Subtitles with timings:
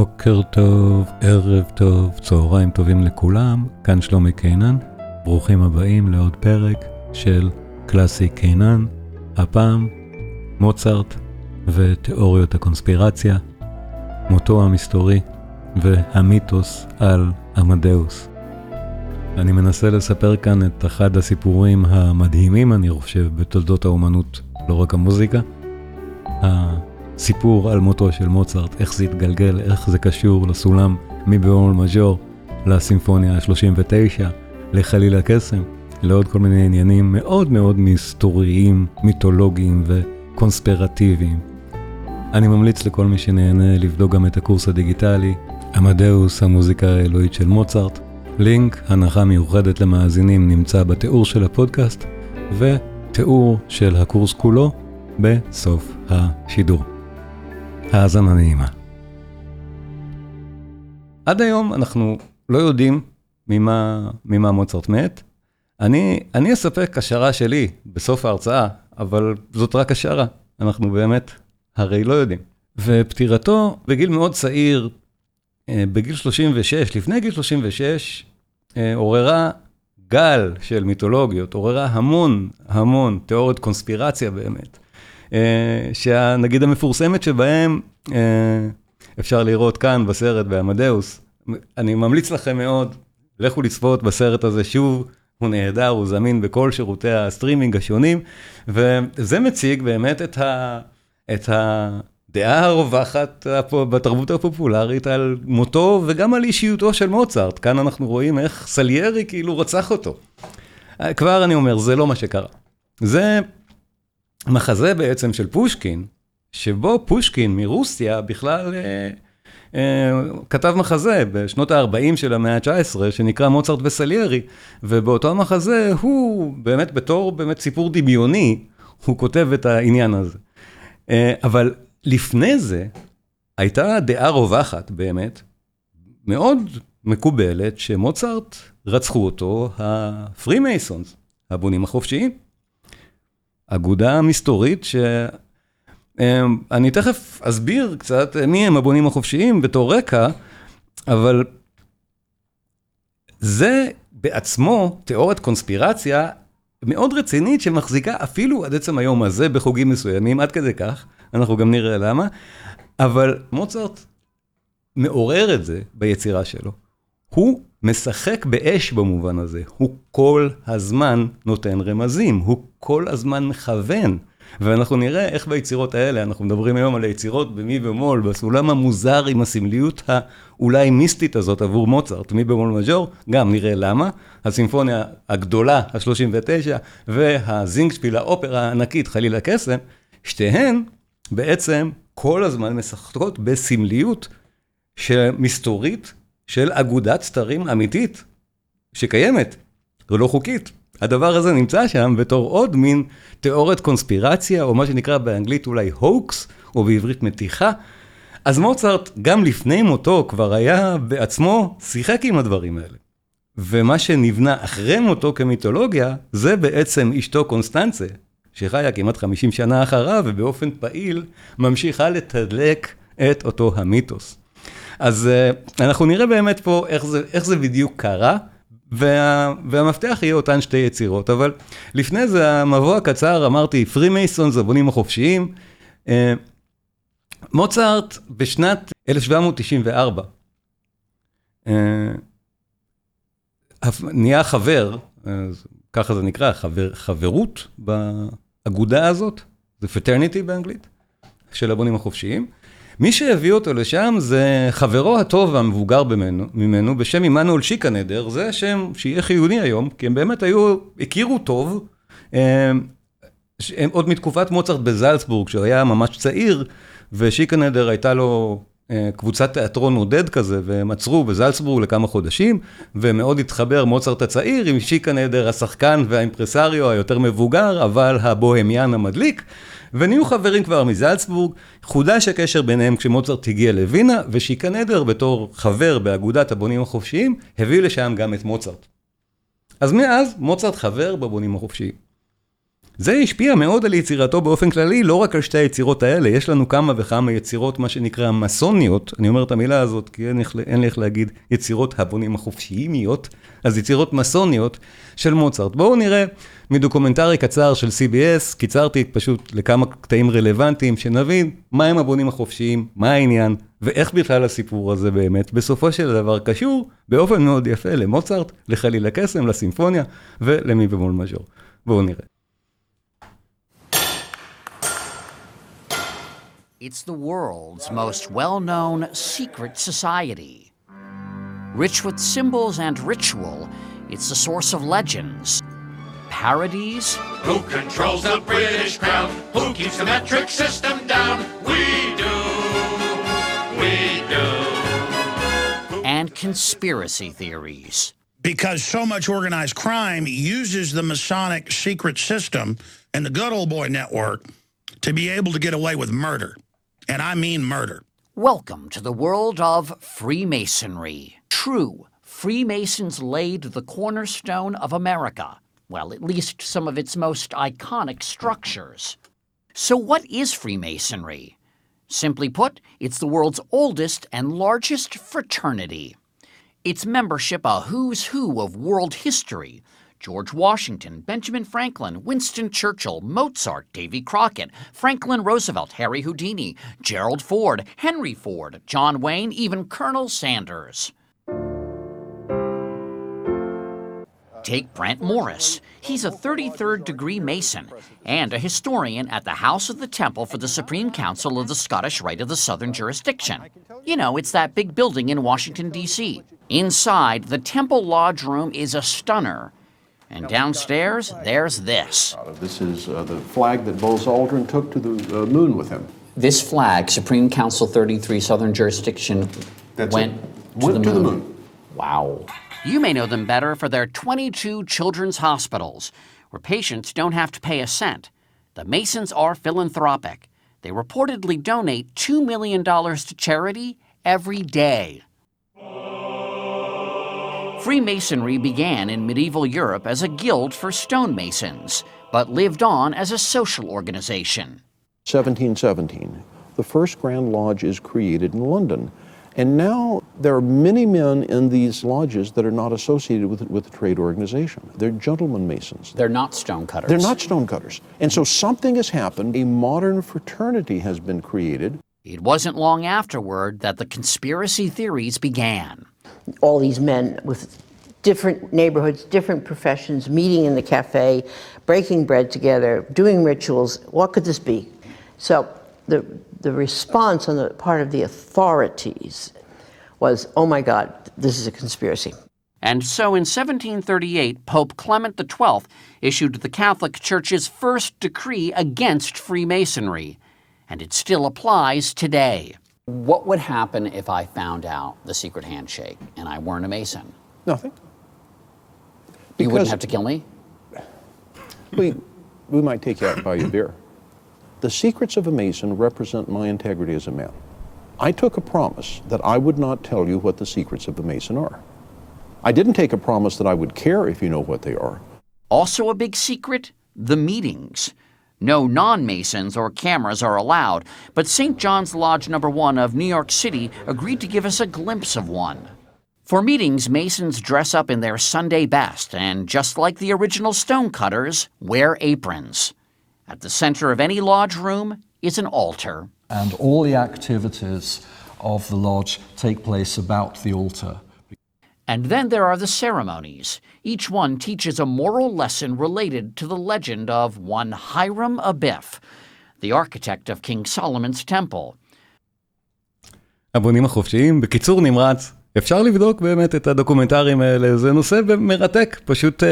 [0.00, 4.76] בוקר טוב, ערב טוב, צהריים טובים לכולם, כאן שלומי קינן,
[5.24, 7.50] ברוכים הבאים לעוד פרק של
[7.86, 8.84] קלאסי קינן,
[9.36, 9.88] הפעם
[10.60, 11.14] מוצרט
[11.66, 13.36] ותיאוריות הקונספירציה,
[14.30, 15.20] מותו המסתורי
[15.82, 18.28] והמיתוס על עמדאוס.
[19.36, 25.40] אני מנסה לספר כאן את אחד הסיפורים המדהימים, אני חושב, בתולדות האומנות, לא רק המוזיקה.
[27.20, 32.18] הסיפור על מותו של מוצרט, איך זה התגלגל, איך זה קשור לסולם מבאול מז'ור
[32.66, 34.22] לסימפוניה ה-39,
[34.72, 35.62] לחליל הקסם,
[36.02, 41.38] לעוד כל מיני עניינים מאוד מאוד מסתוריים, מיתולוגיים וקונספירטיביים.
[42.32, 45.34] אני ממליץ לכל מי שנהנה לבדוק גם את הקורס הדיגיטלי,
[45.74, 47.98] עמדאוס, המוזיקה האלוהית של מוצרט.
[48.38, 52.04] לינק, הנחה מיוחדת למאזינים, נמצא בתיאור של הפודקאסט,
[52.58, 54.72] ותיאור של הקורס כולו
[55.18, 56.99] בסוף השידור.
[57.92, 58.66] האזנה נעימה.
[61.26, 63.00] עד היום אנחנו לא יודעים
[63.48, 65.22] ממה, ממה מוצרט מת.
[65.80, 70.26] אני, אני אספק השערה שלי בסוף ההרצאה, אבל זאת רק השערה,
[70.60, 71.30] אנחנו באמת
[71.76, 72.38] הרי לא יודעים.
[72.76, 74.88] ופטירתו בגיל מאוד צעיר,
[75.68, 78.24] אה, בגיל 36, לפני גיל 36,
[78.76, 79.50] אה, עוררה
[80.08, 84.79] גל של מיתולוגיות, עוררה המון המון תיאוריות קונספירציה באמת.
[85.32, 87.80] אה, שנגיד המפורסמת שבהם
[89.20, 91.20] אפשר לראות כאן בסרט באמדאוס.
[91.78, 92.94] אני ממליץ לכם מאוד,
[93.40, 95.08] לכו לצפות בסרט הזה שוב,
[95.38, 98.20] הוא נהדר, הוא זמין בכל שירותי הסטרימינג השונים,
[98.68, 100.80] וזה מציג באמת את ה...
[101.34, 107.58] את הדעה הרווחת בתרבות הפופולרית על מותו וגם על אישיותו של מוצרט.
[107.62, 110.16] כאן אנחנו רואים איך סליירי כאילו רצח אותו.
[111.16, 112.46] כבר אני אומר, זה לא מה שקרה.
[113.00, 113.40] זה
[114.46, 116.04] מחזה בעצם של פושקין,
[116.52, 119.10] שבו פושקין מרוסיה בכלל אה,
[119.74, 124.40] אה, כתב מחזה בשנות ה-40 של המאה ה-19, שנקרא מוצרט וסליירי,
[124.82, 128.64] ובאותו מחזה הוא באמת בתור באמת סיפור דמיוני,
[129.04, 130.38] הוא כותב את העניין הזה.
[131.10, 132.86] אה, אבל לפני זה,
[133.58, 135.42] הייתה דעה רווחת באמת,
[136.26, 136.58] מאוד
[137.04, 138.56] מקובלת, שמוצרט
[138.86, 141.16] רצחו אותו הפרי מייסונס,
[141.50, 142.49] הבונים החופשיים.
[143.70, 145.30] אגודה מסתורית שאני
[146.72, 150.28] אה, תכף אסביר קצת מי הם הבונים החופשיים בתור רקע,
[151.08, 151.44] אבל
[153.38, 156.28] זה בעצמו תיאוריית קונספירציה
[156.84, 161.70] מאוד רצינית שמחזיקה אפילו עד עצם היום הזה בחוגים מסוימים, עד כדי כך, אנחנו גם
[161.70, 162.26] נראה למה,
[162.98, 164.00] אבל מוצרט
[164.96, 166.72] מעורר את זה ביצירה שלו.
[167.28, 174.18] הוא משחק באש במובן הזה, הוא כל הזמן נותן רמזים, הוא כל הזמן מכוון.
[174.60, 179.40] ואנחנו נראה איך ביצירות האלה, אנחנו מדברים היום על היצירות במי במול, בסולם המוזר עם
[179.40, 184.10] הסמליות האולי מיסטית הזאת עבור מוצרט, מי במול מז'ור, גם נראה למה.
[184.44, 186.70] הסימפוניה הגדולה, ה-39,
[187.08, 189.76] והזינגשפיל, האופרה הענקית, חלילה קסם,
[190.24, 190.82] שתיהן
[191.30, 194.28] בעצם כל הזמן משחקות בסמליות
[195.38, 196.14] מסתורית
[196.50, 198.24] של אגודת סתרים אמיתית,
[198.92, 199.56] שקיימת,
[200.10, 200.70] ולא חוקית.
[201.00, 203.02] הדבר הזה נמצא שם בתור עוד מין
[203.40, 207.70] תיאוריית קונספירציה, או מה שנקרא באנגלית אולי הוקס, או בעברית מתיחה.
[208.44, 212.98] אז מוצרט, גם לפני מותו, כבר היה בעצמו, שיחק עם הדברים האלה.
[213.58, 218.06] ומה שנבנה אחרי מותו כמיתולוגיה, זה בעצם אשתו קונסטנצה,
[218.52, 221.24] שחיה כמעט 50 שנה אחריו, ובאופן פעיל
[221.58, 222.94] ממשיכה לתדלק
[223.30, 224.39] את אותו המיתוס.
[225.00, 228.36] אז uh, אנחנו נראה באמת פה איך זה, איך זה בדיוק קרה.
[228.92, 231.52] וה, והמפתח יהיה אותן שתי יצירות, אבל
[231.94, 235.54] לפני זה המבוא הקצר, אמרתי, פרי מייסון, זבונים החופשיים.
[236.08, 236.34] אה,
[237.52, 240.22] מוצרט בשנת 1794
[241.66, 242.12] אה,
[244.02, 244.96] נהיה חבר,
[245.92, 249.40] ככה זה נקרא, חבר, חברות באגודה הזאת,
[249.80, 250.86] זה פטרניטי באנגלית,
[251.52, 252.46] של הבונים החופשיים.
[253.00, 258.90] מי שהביא אותו לשם זה חברו הטוב והמבוגר ממנו, ממנו בשם עמנואל שיקנדר, זה שם
[258.96, 261.86] שיהיה חיוני היום, כי הם באמת היו, הכירו טוב,
[262.32, 262.86] הם,
[263.76, 266.64] הם עוד מתקופת מוצרט בזלצבורג, שהוא היה ממש צעיר,
[267.12, 272.58] ושיקנדר הייתה לו אה, קבוצת תיאטרון עודד כזה, והם עצרו בזלצבורג לכמה חודשים,
[272.94, 279.42] ומאוד התחבר מוצרט הצעיר עם שיקנדר השחקן והאימפרסריו היותר מבוגר, אבל הבוהמיאן המדליק.
[279.94, 281.52] ונהיו חברים כבר מזלצבורג,
[281.82, 288.34] חודש הקשר ביניהם כשמוצרט הגיע לווינה, ושיקנדר בתור חבר באגודת הבונים החופשיים, הביא לשם גם
[288.34, 288.86] את מוצרט.
[289.80, 292.09] אז מאז מוצרט חבר בבונים החופשיים.
[293.02, 296.68] זה השפיע מאוד על יצירתו באופן כללי, לא רק על שתי היצירות האלה, יש לנו
[296.68, 300.86] כמה וכמה יצירות, מה שנקרא מסוניות, אני אומר את המילה הזאת כי אין, אין לי
[300.86, 303.28] איך להגיד יצירות הבונים החופשיימיות,
[303.64, 304.78] אז יצירות מסוניות
[305.16, 305.76] של מוצרט.
[305.76, 306.24] בואו נראה
[306.70, 313.12] מדוקומנטרי קצר של CBS, קיצרתי פשוט לכמה קטעים רלוונטיים, שנבין מה הם הבונים החופשיים, מה
[313.12, 319.06] העניין, ואיך בכלל הסיפור הזה באמת, בסופו של דבר קשור באופן מאוד יפה למוצרט, לחליל
[319.06, 320.04] הקסם, לסימפוניה
[320.40, 321.44] ולמי במול מז'ור.
[321.86, 322.29] בואו נראה.
[326.80, 330.72] It's the world's most well known secret society.
[331.74, 333.68] Rich with symbols and ritual,
[334.08, 335.60] it's the source of legends,
[336.30, 337.16] parodies.
[337.42, 339.28] Who controls the British crown?
[339.52, 341.40] Who keeps the metric system down?
[341.64, 341.84] We
[342.16, 342.36] do.
[343.78, 346.02] We do.
[346.02, 348.14] And conspiracy theories.
[348.40, 352.78] Because so much organized crime uses the Masonic secret system
[353.12, 354.46] and the good old boy network
[355.02, 356.56] to be able to get away with murder.
[357.10, 358.04] And I mean murder.
[358.36, 361.40] Welcome to the world of Freemasonry.
[361.48, 365.58] True, Freemasons laid the cornerstone of America.
[365.88, 369.16] Well, at least some of its most iconic structures.
[369.74, 371.58] So, what is Freemasonry?
[372.06, 376.14] Simply put, it's the world's oldest and largest fraternity.
[376.84, 379.82] Its membership a who's who of world history,
[380.20, 387.84] George Washington, Benjamin Franklin, Winston Churchill, Mozart, Davy Crockett, Franklin Roosevelt, Harry Houdini, Gerald Ford,
[387.96, 391.12] Henry Ford, John Wayne, even Colonel Sanders.
[394.62, 395.80] Take Brent Morris.
[396.02, 397.90] He's a 33rd degree Mason
[398.26, 401.74] and a historian at the House of the Temple for the Supreme Council of the
[401.74, 403.62] Scottish Rite of the Southern Jurisdiction.
[404.04, 406.42] You know, it's that big building in Washington, D.C.
[406.68, 409.72] Inside, the Temple Lodge Room is a stunner
[410.30, 412.36] and downstairs, there's this.
[412.60, 416.06] This is uh, the flag that Buzz Aldrin took to the uh, moon with him.
[416.36, 419.48] This flag, Supreme Council 33 Southern Jurisdiction,
[419.96, 420.80] That's went, it.
[420.80, 421.38] To, Went the to the moon.
[421.40, 421.64] moon.
[421.96, 422.46] Wow.
[422.84, 426.12] You may know them better for their 22 children's hospitals,
[426.50, 428.30] where patients don't have to pay a cent.
[428.74, 430.48] The Masons are philanthropic.
[430.82, 435.24] They reportedly donate $2 million to charity every day.
[437.80, 443.38] Freemasonry began in medieval Europe as a guild for stonemasons, but lived on as a
[443.38, 444.82] social organization.
[445.24, 446.42] 1717.
[446.76, 449.10] The first Grand Lodge is created in London.
[449.56, 453.84] And now there are many men in these lodges that are not associated with, with
[453.84, 454.90] the trade organization.
[454.96, 456.12] They're gentlemen masons.
[456.12, 457.08] They're not stonecutters.
[457.08, 458.02] They're not stonecutters.
[458.20, 459.56] And so something has happened.
[459.56, 461.98] A modern fraternity has been created.
[462.24, 466.04] It wasn't long afterward that the conspiracy theories began.
[466.60, 467.82] All these men with
[468.22, 471.42] different neighborhoods, different professions, meeting in the cafe,
[471.86, 473.98] breaking bread together, doing rituals.
[474.10, 474.88] What could this be?
[475.38, 475.68] So
[476.06, 476.24] the,
[476.60, 479.52] the response on the part of the authorities
[480.18, 482.34] was, oh my God, this is a conspiracy.
[482.82, 485.86] And so in 1738, Pope Clement XII
[486.22, 490.38] issued the Catholic Church's first decree against Freemasonry,
[490.88, 492.74] and it still applies today.
[493.10, 497.34] What would happen if I found out the secret handshake and I weren't a Mason?
[497.66, 497.90] Nothing.
[499.58, 500.44] you wouldn't have to kill me?
[501.96, 502.14] We,
[502.68, 503.94] we might take you out and buy you a beer.
[504.80, 507.52] The secrets of a Mason represent my integrity as a man.
[508.20, 511.22] I took a promise that I would not tell you what the secrets of a
[511.22, 511.80] Mason are.
[512.62, 515.20] I didn't take a promise that I would care if you know what they are.
[515.68, 518.14] Also, a big secret the meetings.
[518.60, 521.78] No non Masons or cameras are allowed, but St.
[521.78, 525.48] John's Lodge Number 1 of New York City agreed to give us a glimpse of
[525.48, 525.88] one.
[526.44, 531.68] For meetings, Masons dress up in their Sunday best and, just like the original stonecutters,
[531.80, 532.92] wear aprons.
[533.48, 536.28] At the center of any lodge room is an altar.
[536.50, 538.26] and all the activities
[538.60, 541.20] of the lodge take place about the altar.
[542.06, 543.80] And then there are the ceremonies.
[544.04, 549.06] Each one teaches a moral lesson related to the legend of one Hiram Abiff,
[549.82, 551.94] the architect of King Solomon's temple.
[553.74, 559.68] הבונים החופשיים, בקיצור נמרץ, אפשר לבדוק באמת את הדוקומנטרים האלה, זה נושא מרתק, פשוט אה,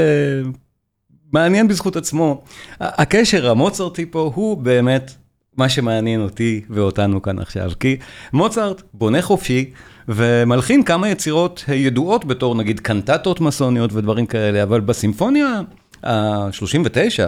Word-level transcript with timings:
מעניין 1.33 1.69
בזכות 1.69 1.97
עצמו. 1.97 2.43
ה- 2.81 3.03
הקשר 3.03 3.51
המוצרטי 3.51 4.07
פה 4.11 4.33
הוא 4.35 4.57
באמת 4.57 5.11
מה 5.57 5.69
שמעניין 5.69 6.21
אותי 6.21 6.61
ואותנו 6.71 7.23
כאן 7.23 7.39
עכשיו, 7.39 7.71
כי 7.81 7.97
מוצרט 8.33 8.83
בונה 8.93 9.23
חופשי 9.23 9.71
ומלחין 10.09 10.83
כמה 10.83 11.09
יצירות 11.09 11.65
ידועות 11.73 12.25
בתור 12.25 12.55
נגיד 12.55 12.81
קנטטות 12.81 13.41
מסוניות 13.41 13.93
ודברים 13.93 14.27
כאלה, 14.27 14.63
אבל 14.63 14.81
בסימפוניה 14.81 15.61
ה-39, 16.03 17.21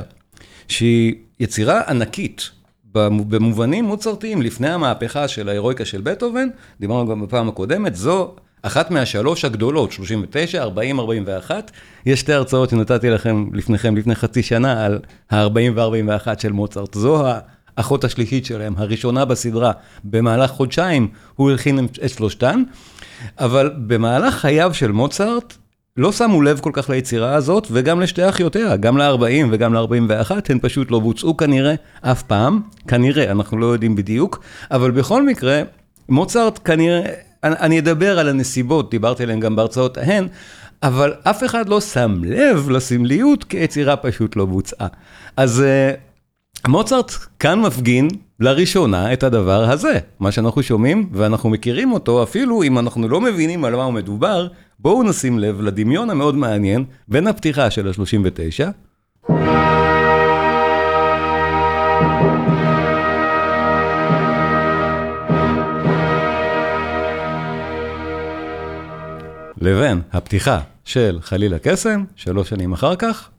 שהיא 0.69 1.15
יצירה 1.41 1.81
ענקית, 1.89 2.51
במ- 2.95 3.29
במובנים 3.31 3.85
מוצרתיים, 3.85 4.43
לפני 4.43 4.69
המהפכה 4.69 5.29
של 5.29 5.49
ההירואיקה 5.49 5.85
של 5.85 6.01
בטהובן, 6.01 6.49
דיברנו 6.81 7.09
גם 7.09 7.23
בפעם 7.23 7.49
הקודמת, 7.49 7.95
זו 7.97 8.35
אחת 8.63 8.91
מהשלוש 8.91 9.45
הגדולות, 9.45 9.93
39, 9.93 10.63
40, 10.63 11.01
41. 11.01 11.71
יש 12.07 12.21
שתי 12.21 12.33
הרצאות 12.33 12.71
שנתתי 12.71 13.11
לכם 13.11 13.47
לפניכם 13.53 13.97
לפני 13.97 14.15
חצי 14.15 14.43
שנה 14.43 14.85
על 14.85 14.99
ה-40 15.31 15.59
ו-41 15.75 16.41
של 16.41 16.53
מוצרט. 16.53 16.95
זו 16.95 17.25
האחות 17.81 18.05
השלישית 18.05 18.47
שלהם, 18.47 18.75
הראשונה 18.77 19.25
בסדרה. 19.25 19.73
במהלך 20.05 20.51
חודשיים 20.51 21.09
הוא 21.37 21.51
הלחין 21.51 21.87
את 22.05 22.11
שלושתן, 22.11 22.63
אבל 23.39 23.71
במהלך 23.87 24.35
חייו 24.35 24.75
של 24.75 24.93
מוצרט, 24.93 25.57
לא 25.97 26.13
שמו 26.13 26.43
לב 26.43 26.61
כל 26.61 26.71
כך 26.73 26.91
ליצירה 26.91 27.35
הזאת, 27.35 27.67
וגם 27.71 28.01
לשתי 28.01 28.29
אחיותיה, 28.29 28.77
גם 28.77 28.99
ל-40 28.99 29.47
וגם 29.51 29.75
ל-41, 29.75 30.31
הן 30.49 30.59
פשוט 30.63 30.91
לא 30.91 31.01
בוצעו 31.01 31.37
כנראה 31.37 31.75
אף 32.01 32.23
פעם, 32.23 32.61
כנראה, 32.89 33.31
אנחנו 33.31 33.59
לא 33.59 33.67
יודעים 33.67 33.97
בדיוק, 33.97 34.43
אבל 34.71 34.91
בכל 34.91 35.23
מקרה, 35.27 35.63
מוצרט 36.09 36.61
כנראה, 36.65 37.01
אני, 37.45 37.55
אני 37.61 37.79
אדבר 37.79 38.19
על 38.19 38.29
הנסיבות, 38.29 38.91
דיברתי 38.91 39.23
עליהן 39.23 39.41
גם 39.41 39.57
בהרצאות 39.57 39.99
ההן, 39.99 40.29
אבל 40.83 41.13
אף 41.23 41.45
אחד 41.45 41.69
לא 41.69 41.81
שם 41.81 42.21
לב 42.25 42.71
לסמליות, 42.71 43.45
כי 43.45 43.57
היצירה 43.57 43.97
פשוט 43.97 44.37
לא 44.37 44.45
בוצעה. 44.45 44.89
אז 45.37 45.65
uh, 45.65 46.10
מוצרט 46.69 47.13
כאן 47.39 47.61
מפגין 47.61 48.09
לראשונה 48.41 49.13
את 49.13 49.23
הדבר 49.23 49.71
הזה, 49.71 49.99
מה 50.21 50.33
שאנחנו 50.33 50.63
שומעים, 50.63 51.09
ואנחנו 51.13 51.51
מכירים 51.51 51.93
אותו, 51.93 52.23
אפילו 52.23 52.63
אם 52.63 52.79
אנחנו 52.79 53.09
לא 53.09 53.21
מבינים 53.21 53.65
על 53.65 53.77
מה 53.77 53.85
הוא 53.85 53.93
מדובר, 53.93 54.49
בואו 54.79 55.03
נשים 55.03 55.39
לב 55.39 55.61
לדמיון 55.61 56.11
המאוד 56.11 56.35
מעניין 56.35 56.85
בין 57.09 57.27
הפתיחה 57.27 57.71
של 57.71 57.89
ה-39, 57.89 58.71
לבין 69.61 70.01
הפתיחה 70.13 70.61
של 70.85 71.19
חליל 71.23 71.55
הקסם, 71.55 72.05
שלוש 72.17 72.49
שנים 72.49 72.73
אחר 72.73 72.97
כך. 72.97 73.31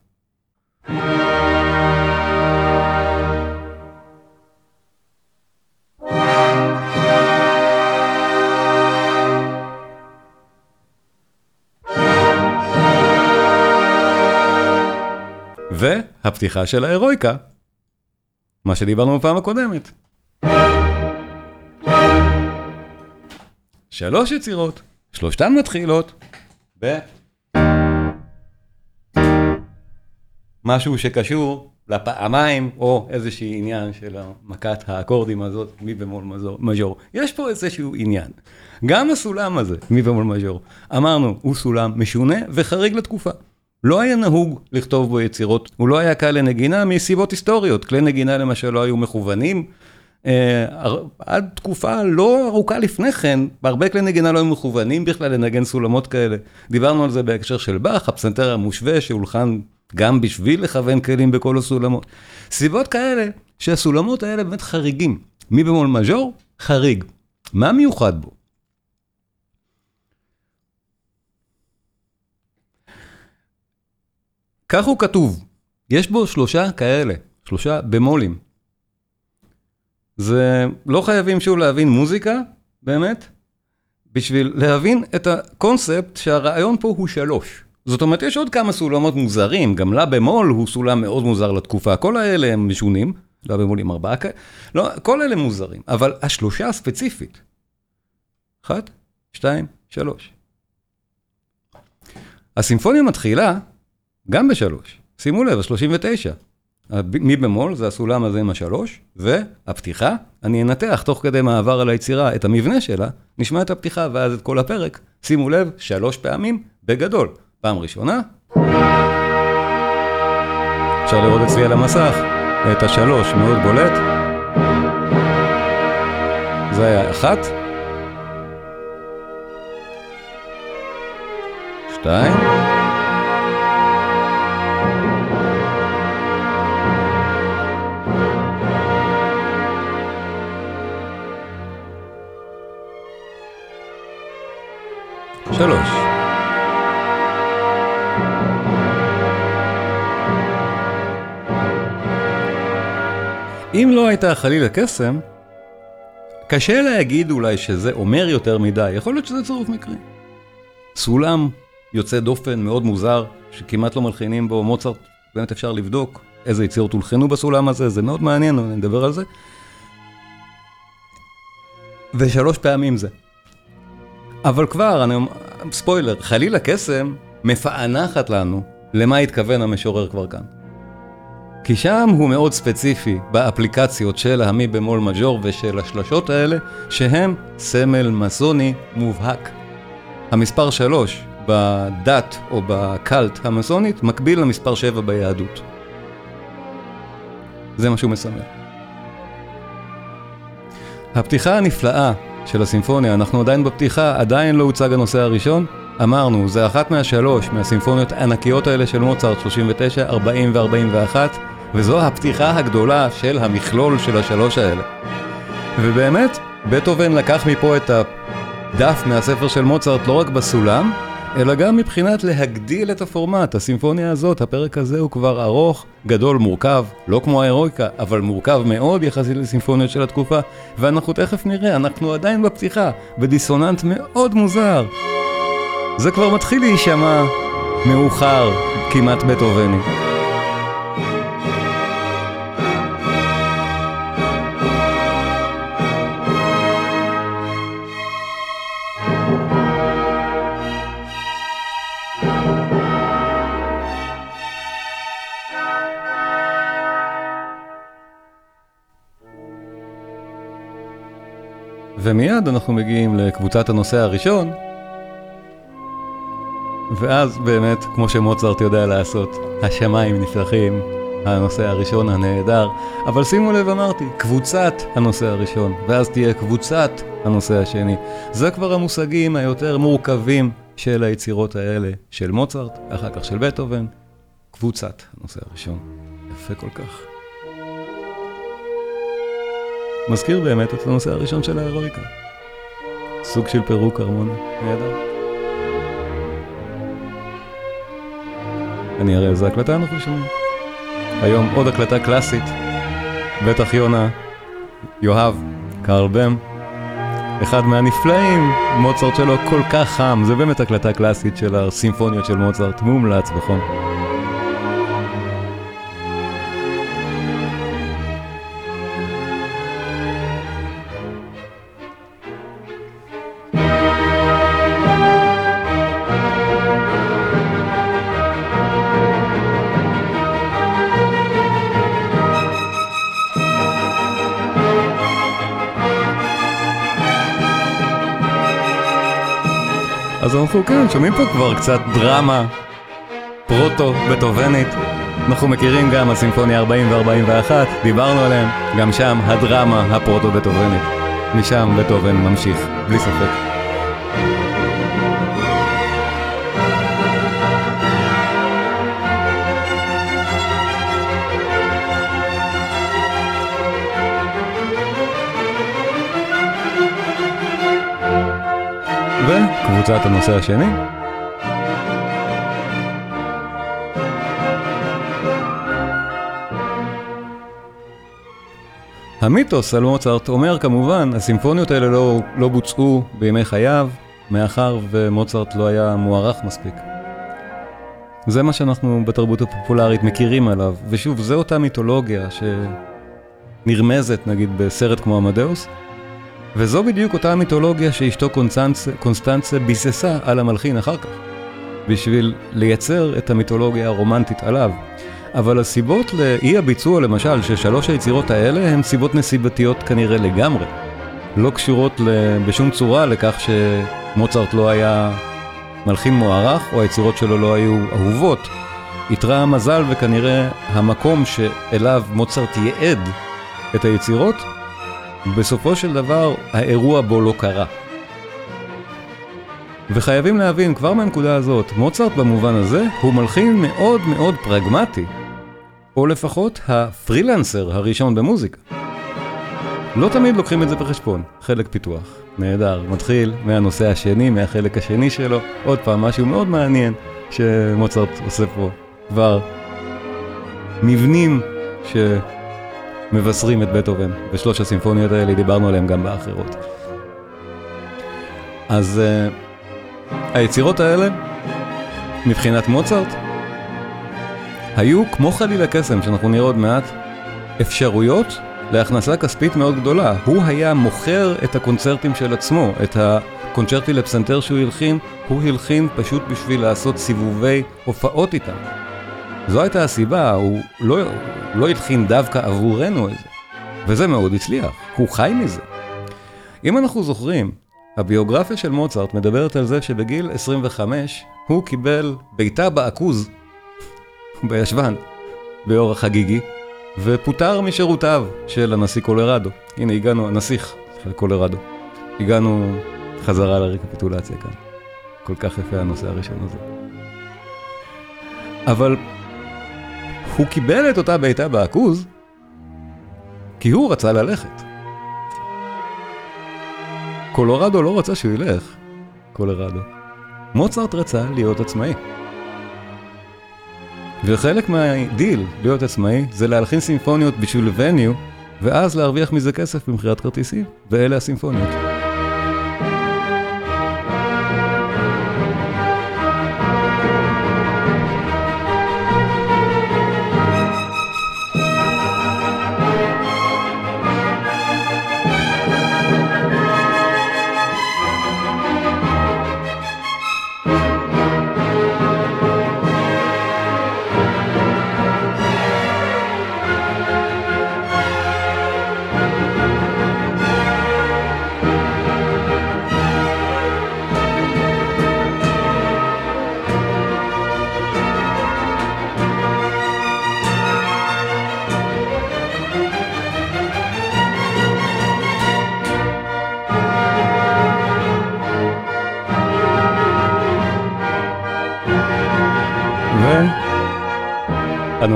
והפתיחה 16.24 16.66
של 16.66 16.84
ההירואיקה, 16.84 17.36
מה 18.64 18.76
שדיברנו 18.76 19.18
בפעם 19.18 19.36
הקודמת. 19.36 19.90
שלוש 23.90 24.32
יצירות, 24.32 24.82
שלושתן 25.12 25.54
מתחילות 25.58 26.12
ב... 26.82 26.98
משהו 30.64 30.98
שקשור 30.98 31.72
לפעמיים, 31.88 32.70
או 32.78 33.08
איזשהו 33.10 33.46
עניין 33.46 33.92
של 33.92 34.16
מכת 34.42 34.88
האקורדים 34.88 35.42
הזאת, 35.42 35.72
מי 35.80 35.94
במול 35.94 36.24
מז'ור. 36.58 36.96
יש 37.14 37.32
פה 37.32 37.48
איזשהו 37.48 37.94
עניין. 37.96 38.30
גם 38.86 39.10
הסולם 39.10 39.58
הזה, 39.58 39.76
מי 39.90 40.02
במול 40.02 40.24
מז'ור, 40.24 40.62
אמרנו, 40.96 41.38
הוא 41.42 41.54
סולם 41.54 41.92
משונה 42.00 42.36
וחריג 42.48 42.94
לתקופה. 42.94 43.30
לא 43.84 44.00
היה 44.00 44.16
נהוג 44.16 44.60
לכתוב 44.72 45.08
בו 45.08 45.20
יצירות, 45.20 45.70
הוא 45.76 45.88
לא 45.88 45.98
היה 45.98 46.14
קל 46.14 46.30
לנגינה 46.30 46.84
מסיבות 46.84 47.30
היסטוריות, 47.30 47.84
כלי 47.84 48.00
נגינה 48.00 48.38
למשל 48.38 48.70
לא 48.70 48.82
היו 48.82 48.96
מכוונים. 48.96 49.66
אה, 50.26 50.66
עד 51.18 51.48
תקופה 51.54 52.02
לא 52.02 52.48
ארוכה 52.48 52.78
לפני 52.78 53.12
כן, 53.12 53.40
בהרבה 53.62 53.88
כלי 53.88 54.00
נגינה 54.00 54.32
לא 54.32 54.38
היו 54.38 54.44
מכוונים 54.44 55.04
בכלל 55.04 55.32
לנגן 55.32 55.64
סולמות 55.64 56.06
כאלה. 56.06 56.36
דיברנו 56.70 57.04
על 57.04 57.10
זה 57.10 57.22
בהקשר 57.22 57.58
של 57.58 57.78
באך, 57.78 58.08
הפסנתר 58.08 58.52
המושווה 58.52 59.00
שהולחן 59.00 59.58
גם 59.94 60.20
בשביל 60.20 60.62
לכוון 60.64 61.00
כלים 61.00 61.30
בכל 61.30 61.58
הסולמות. 61.58 62.06
סיבות 62.50 62.88
כאלה 62.88 63.26
שהסולמות 63.58 64.22
האלה 64.22 64.44
באמת 64.44 64.62
חריגים. 64.62 65.18
מי 65.50 65.64
במול 65.64 65.86
מז'ור? 65.86 66.32
חריג. 66.60 67.04
מה 67.52 67.72
מיוחד 67.72 68.20
בו? 68.20 68.41
כך 74.72 74.84
הוא 74.84 74.98
כתוב, 74.98 75.44
יש 75.90 76.10
בו 76.10 76.26
שלושה 76.26 76.72
כאלה, 76.72 77.14
שלושה 77.48 77.80
במולים. 77.80 78.38
זה 80.16 80.66
לא 80.86 81.00
חייבים 81.00 81.40
שוב 81.40 81.58
להבין 81.58 81.88
מוזיקה, 81.88 82.40
באמת, 82.82 83.24
בשביל 84.12 84.52
להבין 84.54 85.04
את 85.14 85.26
הקונספט 85.26 86.16
שהרעיון 86.16 86.76
פה 86.80 86.88
הוא 86.88 87.08
שלוש. 87.08 87.64
זאת 87.86 88.02
אומרת, 88.02 88.22
יש 88.22 88.36
עוד 88.36 88.48
כמה 88.48 88.72
סולמות 88.72 89.14
מוזרים, 89.14 89.74
גם 89.74 89.92
לה 89.92 90.06
במול 90.06 90.48
הוא 90.48 90.66
סולם 90.66 91.00
מאוד 91.00 91.24
מוזר 91.24 91.52
לתקופה, 91.52 91.96
כל 91.96 92.16
האלה 92.16 92.52
הם 92.52 92.68
משונים, 92.68 93.12
לה 93.48 93.56
במול 93.56 93.78
עם 93.78 93.90
ארבעה 93.90 94.16
כאלה, 94.16 94.34
לא, 94.74 94.88
כל 95.02 95.22
אלה 95.22 95.36
מוזרים, 95.36 95.82
אבל 95.88 96.14
השלושה 96.22 96.68
הספציפית, 96.68 97.40
אחת, 98.64 98.90
שתיים, 99.32 99.66
שלוש. 99.88 100.32
הסימפוניה 102.56 103.02
מתחילה 103.02 103.58
גם 104.30 104.48
בשלוש. 104.48 104.98
שימו 105.18 105.44
לב, 105.44 105.58
ה-39. 105.58 106.32
מי 107.20 107.36
במול 107.36 107.74
זה 107.74 107.86
הסולם 107.86 108.24
הזה 108.24 108.40
עם 108.40 108.50
השלוש, 108.50 109.00
והפתיחה, 109.16 110.14
אני 110.44 110.62
אנתח 110.62 111.02
תוך 111.04 111.22
כדי 111.22 111.42
מעבר 111.42 111.80
על 111.80 111.88
היצירה 111.88 112.34
את 112.34 112.44
המבנה 112.44 112.80
שלה, 112.80 113.08
נשמע 113.38 113.62
את 113.62 113.70
הפתיחה 113.70 114.08
ואז 114.12 114.32
את 114.32 114.42
כל 114.42 114.58
הפרק. 114.58 115.00
שימו 115.22 115.50
לב, 115.50 115.70
שלוש 115.76 116.16
פעמים 116.16 116.62
בגדול. 116.84 117.28
פעם 117.60 117.78
ראשונה. 117.78 118.20
אפשר 121.04 121.24
לראות 121.24 121.40
אצלי 121.42 121.64
על 121.64 121.72
המסך 121.72 122.16
את 122.72 122.82
השלוש 122.82 123.26
מאוד 123.32 123.58
בולט. 123.62 123.92
זה 126.72 126.86
היה 126.86 127.10
אחת. 127.10 127.38
שתיים. 131.94 132.61
שלוש. 145.52 145.88
אם 153.74 153.90
לא 153.92 154.06
הייתה 154.06 154.34
חלילה 154.34 154.68
קסם, 154.68 155.18
קשה 156.48 156.82
להגיד 156.82 157.30
אולי 157.30 157.56
שזה 157.56 157.92
אומר 157.92 158.28
יותר 158.28 158.58
מדי, 158.58 158.90
יכול 158.90 159.14
להיות 159.14 159.26
שזה 159.26 159.44
צירוף 159.44 159.68
מקרי. 159.68 159.94
סולם 160.96 161.48
יוצא 161.94 162.20
דופן 162.20 162.60
מאוד 162.60 162.84
מוזר, 162.84 163.24
שכמעט 163.50 163.96
לא 163.96 164.02
מלחינים 164.02 164.48
בו, 164.48 164.62
מוצרט, 164.62 164.96
באמת 165.34 165.52
אפשר 165.52 165.72
לבדוק 165.72 166.24
איזה 166.46 166.64
יצירות 166.64 166.92
הולחנו 166.92 167.28
בסולם 167.28 167.68
הזה, 167.68 167.88
זה 167.88 168.02
מאוד 168.02 168.22
מעניין, 168.22 168.58
אני 168.58 168.74
אדבר 168.74 169.04
על 169.04 169.12
זה. 169.12 169.22
ושלוש 172.14 172.58
פעמים 172.58 172.96
זה. 172.96 173.08
אבל 174.44 174.66
כבר, 174.66 175.04
אני 175.04 175.14
ספוילר, 175.72 176.20
חלילה 176.20 176.58
קסם 176.58 177.14
מפענחת 177.44 178.30
לנו 178.30 178.62
למה 178.94 179.16
התכוון 179.16 179.62
המשורר 179.62 180.08
כבר 180.08 180.26
כאן. 180.26 180.40
כי 181.64 181.76
שם 181.76 182.08
הוא 182.18 182.28
מאוד 182.28 182.52
ספציפי 182.52 183.18
באפליקציות 183.30 184.18
של 184.18 184.42
המי 184.42 184.66
במול 184.66 185.00
מג'ור 185.00 185.40
ושל 185.42 185.78
השלשות 185.78 186.30
האלה, 186.30 186.56
שהם 186.90 187.34
סמל 187.58 188.10
מסוני 188.10 188.74
מובהק. 188.96 189.50
המספר 190.30 190.70
3 190.70 191.24
בדת 191.46 192.36
או 192.50 192.62
בקאלט 192.66 193.46
המסונית 193.46 194.02
מקביל 194.02 194.40
למספר 194.40 194.74
7 194.74 195.00
ביהדות. 195.00 195.60
זה 197.76 197.90
מה 197.90 197.96
שהוא 197.96 198.10
מסמל. 198.10 198.42
הפתיחה 201.14 201.56
הנפלאה 201.56 202.12
של 202.46 202.62
הסימפוניה, 202.62 203.14
אנחנו 203.14 203.40
עדיין 203.40 203.64
בפתיחה, 203.64 204.14
עדיין 204.16 204.56
לא 204.56 204.64
הוצג 204.64 204.92
הנושא 204.92 205.18
הראשון. 205.18 205.66
אמרנו, 206.02 206.48
זה 206.48 206.66
אחת 206.66 206.90
מהשלוש, 206.90 207.48
מהסימפוניות 207.52 208.12
הענקיות 208.12 208.66
האלה 208.66 208.86
של 208.86 208.98
מוצרט, 208.98 209.40
39, 209.40 210.02
40 210.02 210.52
ו-41, 210.54 211.16
וזו 211.74 212.00
הפתיחה 212.00 212.56
הגדולה 212.56 213.10
של 213.10 213.38
המכלול 213.38 213.98
של 213.98 214.16
השלוש 214.16 214.58
האלה. 214.58 214.82
ובאמת, 215.80 216.38
בטהובן 216.70 217.12
לקח 217.12 217.46
מפה 217.46 217.76
את 217.76 217.90
הדף 217.90 219.02
מהספר 219.06 219.48
של 219.48 219.62
מוצרט 219.62 220.06
לא 220.06 220.12
רק 220.12 220.28
בסולם, 220.28 220.92
אלא 221.36 221.54
גם 221.54 221.76
מבחינת 221.76 222.24
להגדיל 222.24 222.90
את 222.90 223.00
הפורמט. 223.00 223.54
הסימפוניה 223.54 224.10
הזאת, 224.10 224.40
הפרק 224.40 224.78
הזה 224.78 224.98
הוא 224.98 225.10
כבר 225.10 225.42
ארוך, 225.44 225.86
גדול, 226.06 226.36
מורכב, 226.36 226.84
לא 227.08 227.20
כמו 227.24 227.42
ההירואיקה, 227.42 227.88
אבל 227.98 228.20
מורכב 228.20 228.62
מאוד 228.66 229.02
יחסית 229.02 229.36
לסימפוניות 229.36 229.90
של 229.90 230.02
התקופה, 230.02 230.38
ואנחנו 230.78 231.12
תכף 231.12 231.46
נראה, 231.46 231.76
אנחנו 231.76 232.12
עדיין 232.12 232.42
בפתיחה, 232.42 232.90
בדיסוננט 233.18 233.82
מאוד 233.84 234.34
מוזר. 234.34 234.84
זה 235.98 236.10
כבר 236.10 236.34
מתחיל 236.34 236.60
להישמע 236.60 237.22
מאוחר, 237.86 238.50
כמעט 238.90 239.22
בטהובני. 239.22 240.11
ומיד 262.02 262.48
אנחנו 262.48 262.72
מגיעים 262.72 263.16
לקבוצת 263.16 263.68
הנושא 263.68 263.96
הראשון, 263.96 264.50
ואז 267.00 267.38
באמת, 267.38 267.84
כמו 267.94 268.08
שמוצרט 268.08 268.60
יודע 268.60 268.86
לעשות, 268.86 269.36
השמיים 269.62 270.22
נפתחים, 270.22 270.80
הנושא 271.26 271.66
הראשון 271.66 272.08
הנהדר, 272.08 272.68
אבל 273.06 273.24
שימו 273.24 273.52
לב, 273.52 273.68
אמרתי, 273.68 274.04
קבוצת 274.16 274.74
הנושא 274.94 275.26
הראשון, 275.26 275.74
ואז 275.88 276.08
תהיה 276.08 276.34
קבוצת 276.34 276.90
הנושא 277.24 277.54
השני. 277.54 277.96
זה 278.32 278.50
כבר 278.50 278.72
המושגים 278.72 279.36
היותר 279.36 279.78
מורכבים 279.78 280.50
של 280.76 281.04
היצירות 281.04 281.56
האלה, 281.56 281.90
של 282.10 282.30
מוצרט, 282.30 282.78
אחר 282.90 283.10
כך 283.10 283.24
של 283.24 283.38
בטהובן, 283.38 283.86
קבוצת 284.50 285.02
הנושא 285.20 285.40
הראשון. 285.48 285.78
יפה 286.30 286.54
כל 286.54 286.70
כך. 286.74 287.11
מזכיר 290.08 290.40
באמת 290.40 290.74
את 290.74 290.86
הנושא 290.86 291.10
הראשון 291.10 291.42
של 291.42 291.58
ההירואיקה. 291.58 292.00
סוג 293.22 293.48
של 293.48 293.62
פירוק 293.62 294.00
הרמוני, 294.00 294.32
נהדר. 294.64 294.96
אני 299.00 299.16
אראה 299.16 299.28
איזה 299.28 299.46
הקלטה 299.46 299.76
אנחנו 299.76 300.00
שומעים. 300.00 300.24
היום 301.22 301.48
עוד 301.54 301.66
הקלטה 301.66 301.98
קלאסית, 301.98 302.44
בטח 303.46 303.74
יונה, 303.74 304.08
יואב, 305.02 305.42
קרל 305.82 306.08
בם, 306.08 306.36
אחד 307.42 307.60
מהנפלאים, 307.60 308.52
מוצרט 308.78 309.16
שלו 309.16 309.34
כל 309.50 309.60
כך 309.72 309.88
חם, 309.88 310.22
זה 310.26 310.34
באמת 310.34 310.60
הקלטה 310.60 310.92
קלאסית 310.92 311.36
של 311.36 311.54
הסימפוניות 311.54 312.24
של 312.24 312.36
מוצרט, 312.36 312.80
מומלץ 312.80 313.30
בחום. 313.30 313.91
כן, 340.66 340.90
שומעים 340.92 341.12
פה 341.12 341.26
כבר 341.32 341.54
קצת 341.54 341.80
דרמה 341.94 342.44
פרוטו-בטהובנית. 343.46 344.68
אנחנו 345.28 345.48
מכירים 345.48 345.90
גם 345.90 346.10
הסימפוניה 346.10 346.58
40 346.58 346.92
ו-41, 346.92 347.50
דיברנו 347.82 348.20
עליהם, 348.20 348.48
גם 348.78 348.92
שם 348.92 349.18
הדרמה 349.24 349.96
הפרוטו-בטהובנית. 349.96 350.82
משם 351.34 351.76
בטהובן 351.78 352.16
ממשיך, 352.16 352.56
בלי 352.88 352.98
ספק. 352.98 353.51
וקבוצת 369.82 370.06
הנושא 370.06 370.36
השני. 370.36 370.64
המיתוס 379.20 379.74
על 379.74 379.82
מוצרט 379.82 380.28
אומר 380.28 380.58
כמובן, 380.58 381.10
הסימפוניות 381.14 381.70
האלה 381.70 381.86
לא, 381.86 382.20
לא 382.36 382.48
בוצעו 382.48 383.02
בימי 383.18 383.44
חייו, 383.44 383.90
מאחר 384.30 384.78
ומוצרט 384.90 385.54
לא 385.54 385.66
היה 385.66 385.96
מוערך 385.96 386.36
מספיק. 386.44 386.74
זה 388.26 388.42
מה 388.42 388.52
שאנחנו 388.52 389.02
בתרבות 389.06 389.42
הפופולרית 389.42 390.02
מכירים 390.02 390.48
עליו, 390.48 390.74
ושוב, 390.88 391.20
זו 391.20 391.34
אותה 391.34 391.58
מיתולוגיה 391.58 392.28
שנרמזת 393.66 394.26
נגיד 394.26 394.58
בסרט 394.58 395.00
כמו 395.00 395.16
עמדאוס, 395.16 395.68
וזו 396.56 396.84
בדיוק 396.84 397.14
אותה 397.14 397.32
המיתולוגיה 397.32 397.92
שאשתו 397.92 398.30
קונסטנצה, 398.30 398.90
קונסטנצה 398.98 399.58
ביססה 399.58 400.18
על 400.22 400.38
המלחין 400.38 400.76
אחר 400.78 400.96
כך, 400.96 401.10
בשביל 401.88 402.34
לייצר 402.52 403.18
את 403.18 403.30
המיתולוגיה 403.30 403.86
הרומנטית 403.86 404.42
עליו. 404.42 404.70
אבל 405.34 405.58
הסיבות 405.58 406.14
לאי 406.14 406.58
הביצוע 406.58 407.00
למשל 407.00 407.42
של 407.42 407.56
שלוש 407.56 407.90
היצירות 407.90 408.30
האלה 408.30 408.68
הן 408.68 408.82
סיבות 408.82 409.14
נסיבתיות 409.14 409.82
כנראה 409.82 410.16
לגמרי. 410.16 410.64
לא 411.36 411.50
קשורות 411.50 412.00
בשום 412.46 412.70
צורה 412.70 413.06
לכך 413.06 413.40
שמוצרט 413.40 414.54
לא 414.54 414.68
היה 414.68 415.12
מלחין 415.86 416.14
מוערך 416.14 416.62
או 416.72 416.80
היצירות 416.80 417.16
שלו 417.16 417.38
לא 417.38 417.54
היו 417.54 417.78
אהובות. 417.92 418.48
איתרע 419.10 419.36
המזל 419.36 419.84
וכנראה 419.88 420.48
המקום 420.66 421.24
שאליו 421.24 422.02
מוצרט 422.12 422.56
ייעד 422.56 423.08
את 423.74 423.84
היצירות 423.84 424.36
בסופו 425.36 425.76
של 425.76 425.92
דבר 425.92 426.34
האירוע 426.52 427.00
בו 427.00 427.20
לא 427.20 427.34
קרה. 427.38 427.66
וחייבים 429.90 430.38
להבין 430.38 430.74
כבר 430.74 430.92
מהנקודה 430.92 431.36
הזאת, 431.36 431.72
מוצרט 431.76 432.12
במובן 432.12 432.54
הזה 432.54 432.86
הוא 433.00 433.14
מלחין 433.14 433.56
מאוד 433.56 434.00
מאוד 434.06 434.34
פרגמטי, 434.44 435.04
או 435.96 436.06
לפחות 436.06 436.60
הפרילנסר 436.68 437.76
הראשון 437.76 438.14
במוזיקה. 438.14 438.58
לא 439.96 440.08
תמיד 440.08 440.36
לוקחים 440.36 440.62
את 440.62 440.68
זה 440.68 440.76
בחשבון, 440.76 441.22
חלק 441.40 441.68
פיתוח, 441.68 442.16
נהדר, 442.38 442.82
מתחיל 442.90 443.32
מהנושא 443.44 443.86
השני, 443.86 444.30
מהחלק 444.30 444.78
השני 444.78 445.10
שלו, 445.10 445.38
עוד 445.64 445.78
פעם 445.78 446.00
משהו 446.00 446.26
מאוד 446.26 446.48
שמוצרט 447.30 448.08
עושה 448.24 448.46
פה, 448.46 448.70
כבר 449.08 449.40
מבנים 450.82 451.40
ש... 451.84 451.96
מבשרים 453.12 453.62
את 453.62 453.72
בטהובן, 453.72 454.10
ושלוש 454.32 454.60
הסימפוניות 454.60 455.12
האלה 455.12 455.34
דיברנו 455.34 455.68
עליהן 455.68 455.86
גם 455.86 456.02
באחרות. 456.02 456.56
אז 458.68 459.00
uh, 459.00 460.12
היצירות 460.34 460.80
האלה, 460.80 461.08
מבחינת 462.26 462.68
מוצרט, 462.68 463.08
היו 464.76 465.02
כמו 465.12 465.32
חליל 465.32 465.62
הקסם, 465.62 466.02
שאנחנו 466.02 466.28
נראה 466.28 466.44
עוד 466.44 466.56
מעט, 466.56 466.84
אפשרויות 467.60 468.38
להכנסה 468.72 469.16
כספית 469.16 469.56
מאוד 469.56 469.80
גדולה. 469.80 470.14
הוא 470.24 470.42
היה 470.42 470.74
מוכר 470.74 471.34
את 471.44 471.56
הקונצרטים 471.56 472.14
של 472.14 472.34
עצמו, 472.34 472.72
את 472.82 472.96
הקונצ'רטי 472.96 473.92
לפסנתר 473.92 474.40
שהוא 474.40 474.58
הלחין, 474.58 474.98
הוא 475.28 475.42
הלחין 475.42 475.88
פשוט 475.96 476.22
בשביל 476.30 476.60
לעשות 476.60 476.98
סיבובי 476.98 477.62
הופעות 477.84 478.34
איתם. 478.34 478.56
זו 479.48 479.62
הייתה 479.62 479.84
הסיבה, 479.84 480.32
הוא 480.32 480.60
לא, 480.80 480.98
לא 481.54 481.68
התחין 481.68 482.06
דווקא 482.06 482.38
עבורנו 482.38 483.08
את 483.08 483.12
זה, 483.12 483.28
וזה 483.86 484.06
מאוד 484.06 484.34
הצליח, 484.34 484.70
הוא 484.96 485.08
חי 485.08 485.32
מזה. 485.34 485.60
אם 486.64 486.78
אנחנו 486.78 487.02
זוכרים, 487.02 487.50
הביוגרפיה 487.96 488.56
של 488.56 488.70
מוצרט 488.70 489.14
מדברת 489.14 489.56
על 489.56 489.64
זה 489.64 489.82
שבגיל 489.82 490.30
25 490.30 491.24
הוא 491.46 491.64
קיבל 491.64 492.14
בעיטה 492.32 492.70
בעכוז 492.70 493.30
בישבן, 494.42 494.94
באורח 495.66 495.98
חגיגי, 495.98 496.40
ופוטר 496.98 497.60
משירותיו 497.60 498.26
של 498.46 498.72
הנשיא 498.72 499.02
קולרדו. 499.02 499.50
הנה 499.76 499.92
הגענו, 499.92 500.28
הנסיך 500.28 500.74
של 501.04 501.12
קולרדו. 501.12 501.58
הגענו 502.20 502.76
חזרה 503.24 503.58
לרקפיטולציה 503.58 504.36
כאן. 504.36 504.50
כל 505.24 505.34
כך 505.34 505.58
יפה 505.58 505.80
הנושא 505.80 506.08
הראשון 506.08 506.38
הזה. 506.44 506.58
אבל 508.66 508.96
הוא 510.36 510.46
קיבל 510.46 510.90
את 510.90 510.98
אותה 510.98 511.18
בעיטה 511.18 511.48
בעכוז, 511.48 512.06
כי 513.60 513.70
הוא 513.70 513.92
רצה 513.92 514.12
ללכת. 514.12 514.62
קולורדו 517.32 517.82
לא 517.82 517.98
רצה 517.98 518.14
שהוא 518.14 518.32
ילך, 518.32 518.76
קולורדו. 519.32 519.80
מוצרט 520.54 520.94
רצה 520.94 521.24
להיות 521.34 521.60
עצמאי. 521.60 521.94
וחלק 524.24 524.68
מהדיל 524.68 525.46
להיות 525.62 525.82
עצמאי 525.82 526.26
זה 526.32 526.48
להלחין 526.48 526.80
סימפוניות 526.80 527.34
בשביל 527.40 527.72
וניו, 527.76 528.12
ואז 528.62 528.96
להרוויח 528.96 529.32
מזה 529.32 529.52
כסף 529.52 529.88
במכירת 529.88 530.20
כרטיסים, 530.20 530.64
ואלה 530.90 531.16
הסימפוניות. 531.16 531.91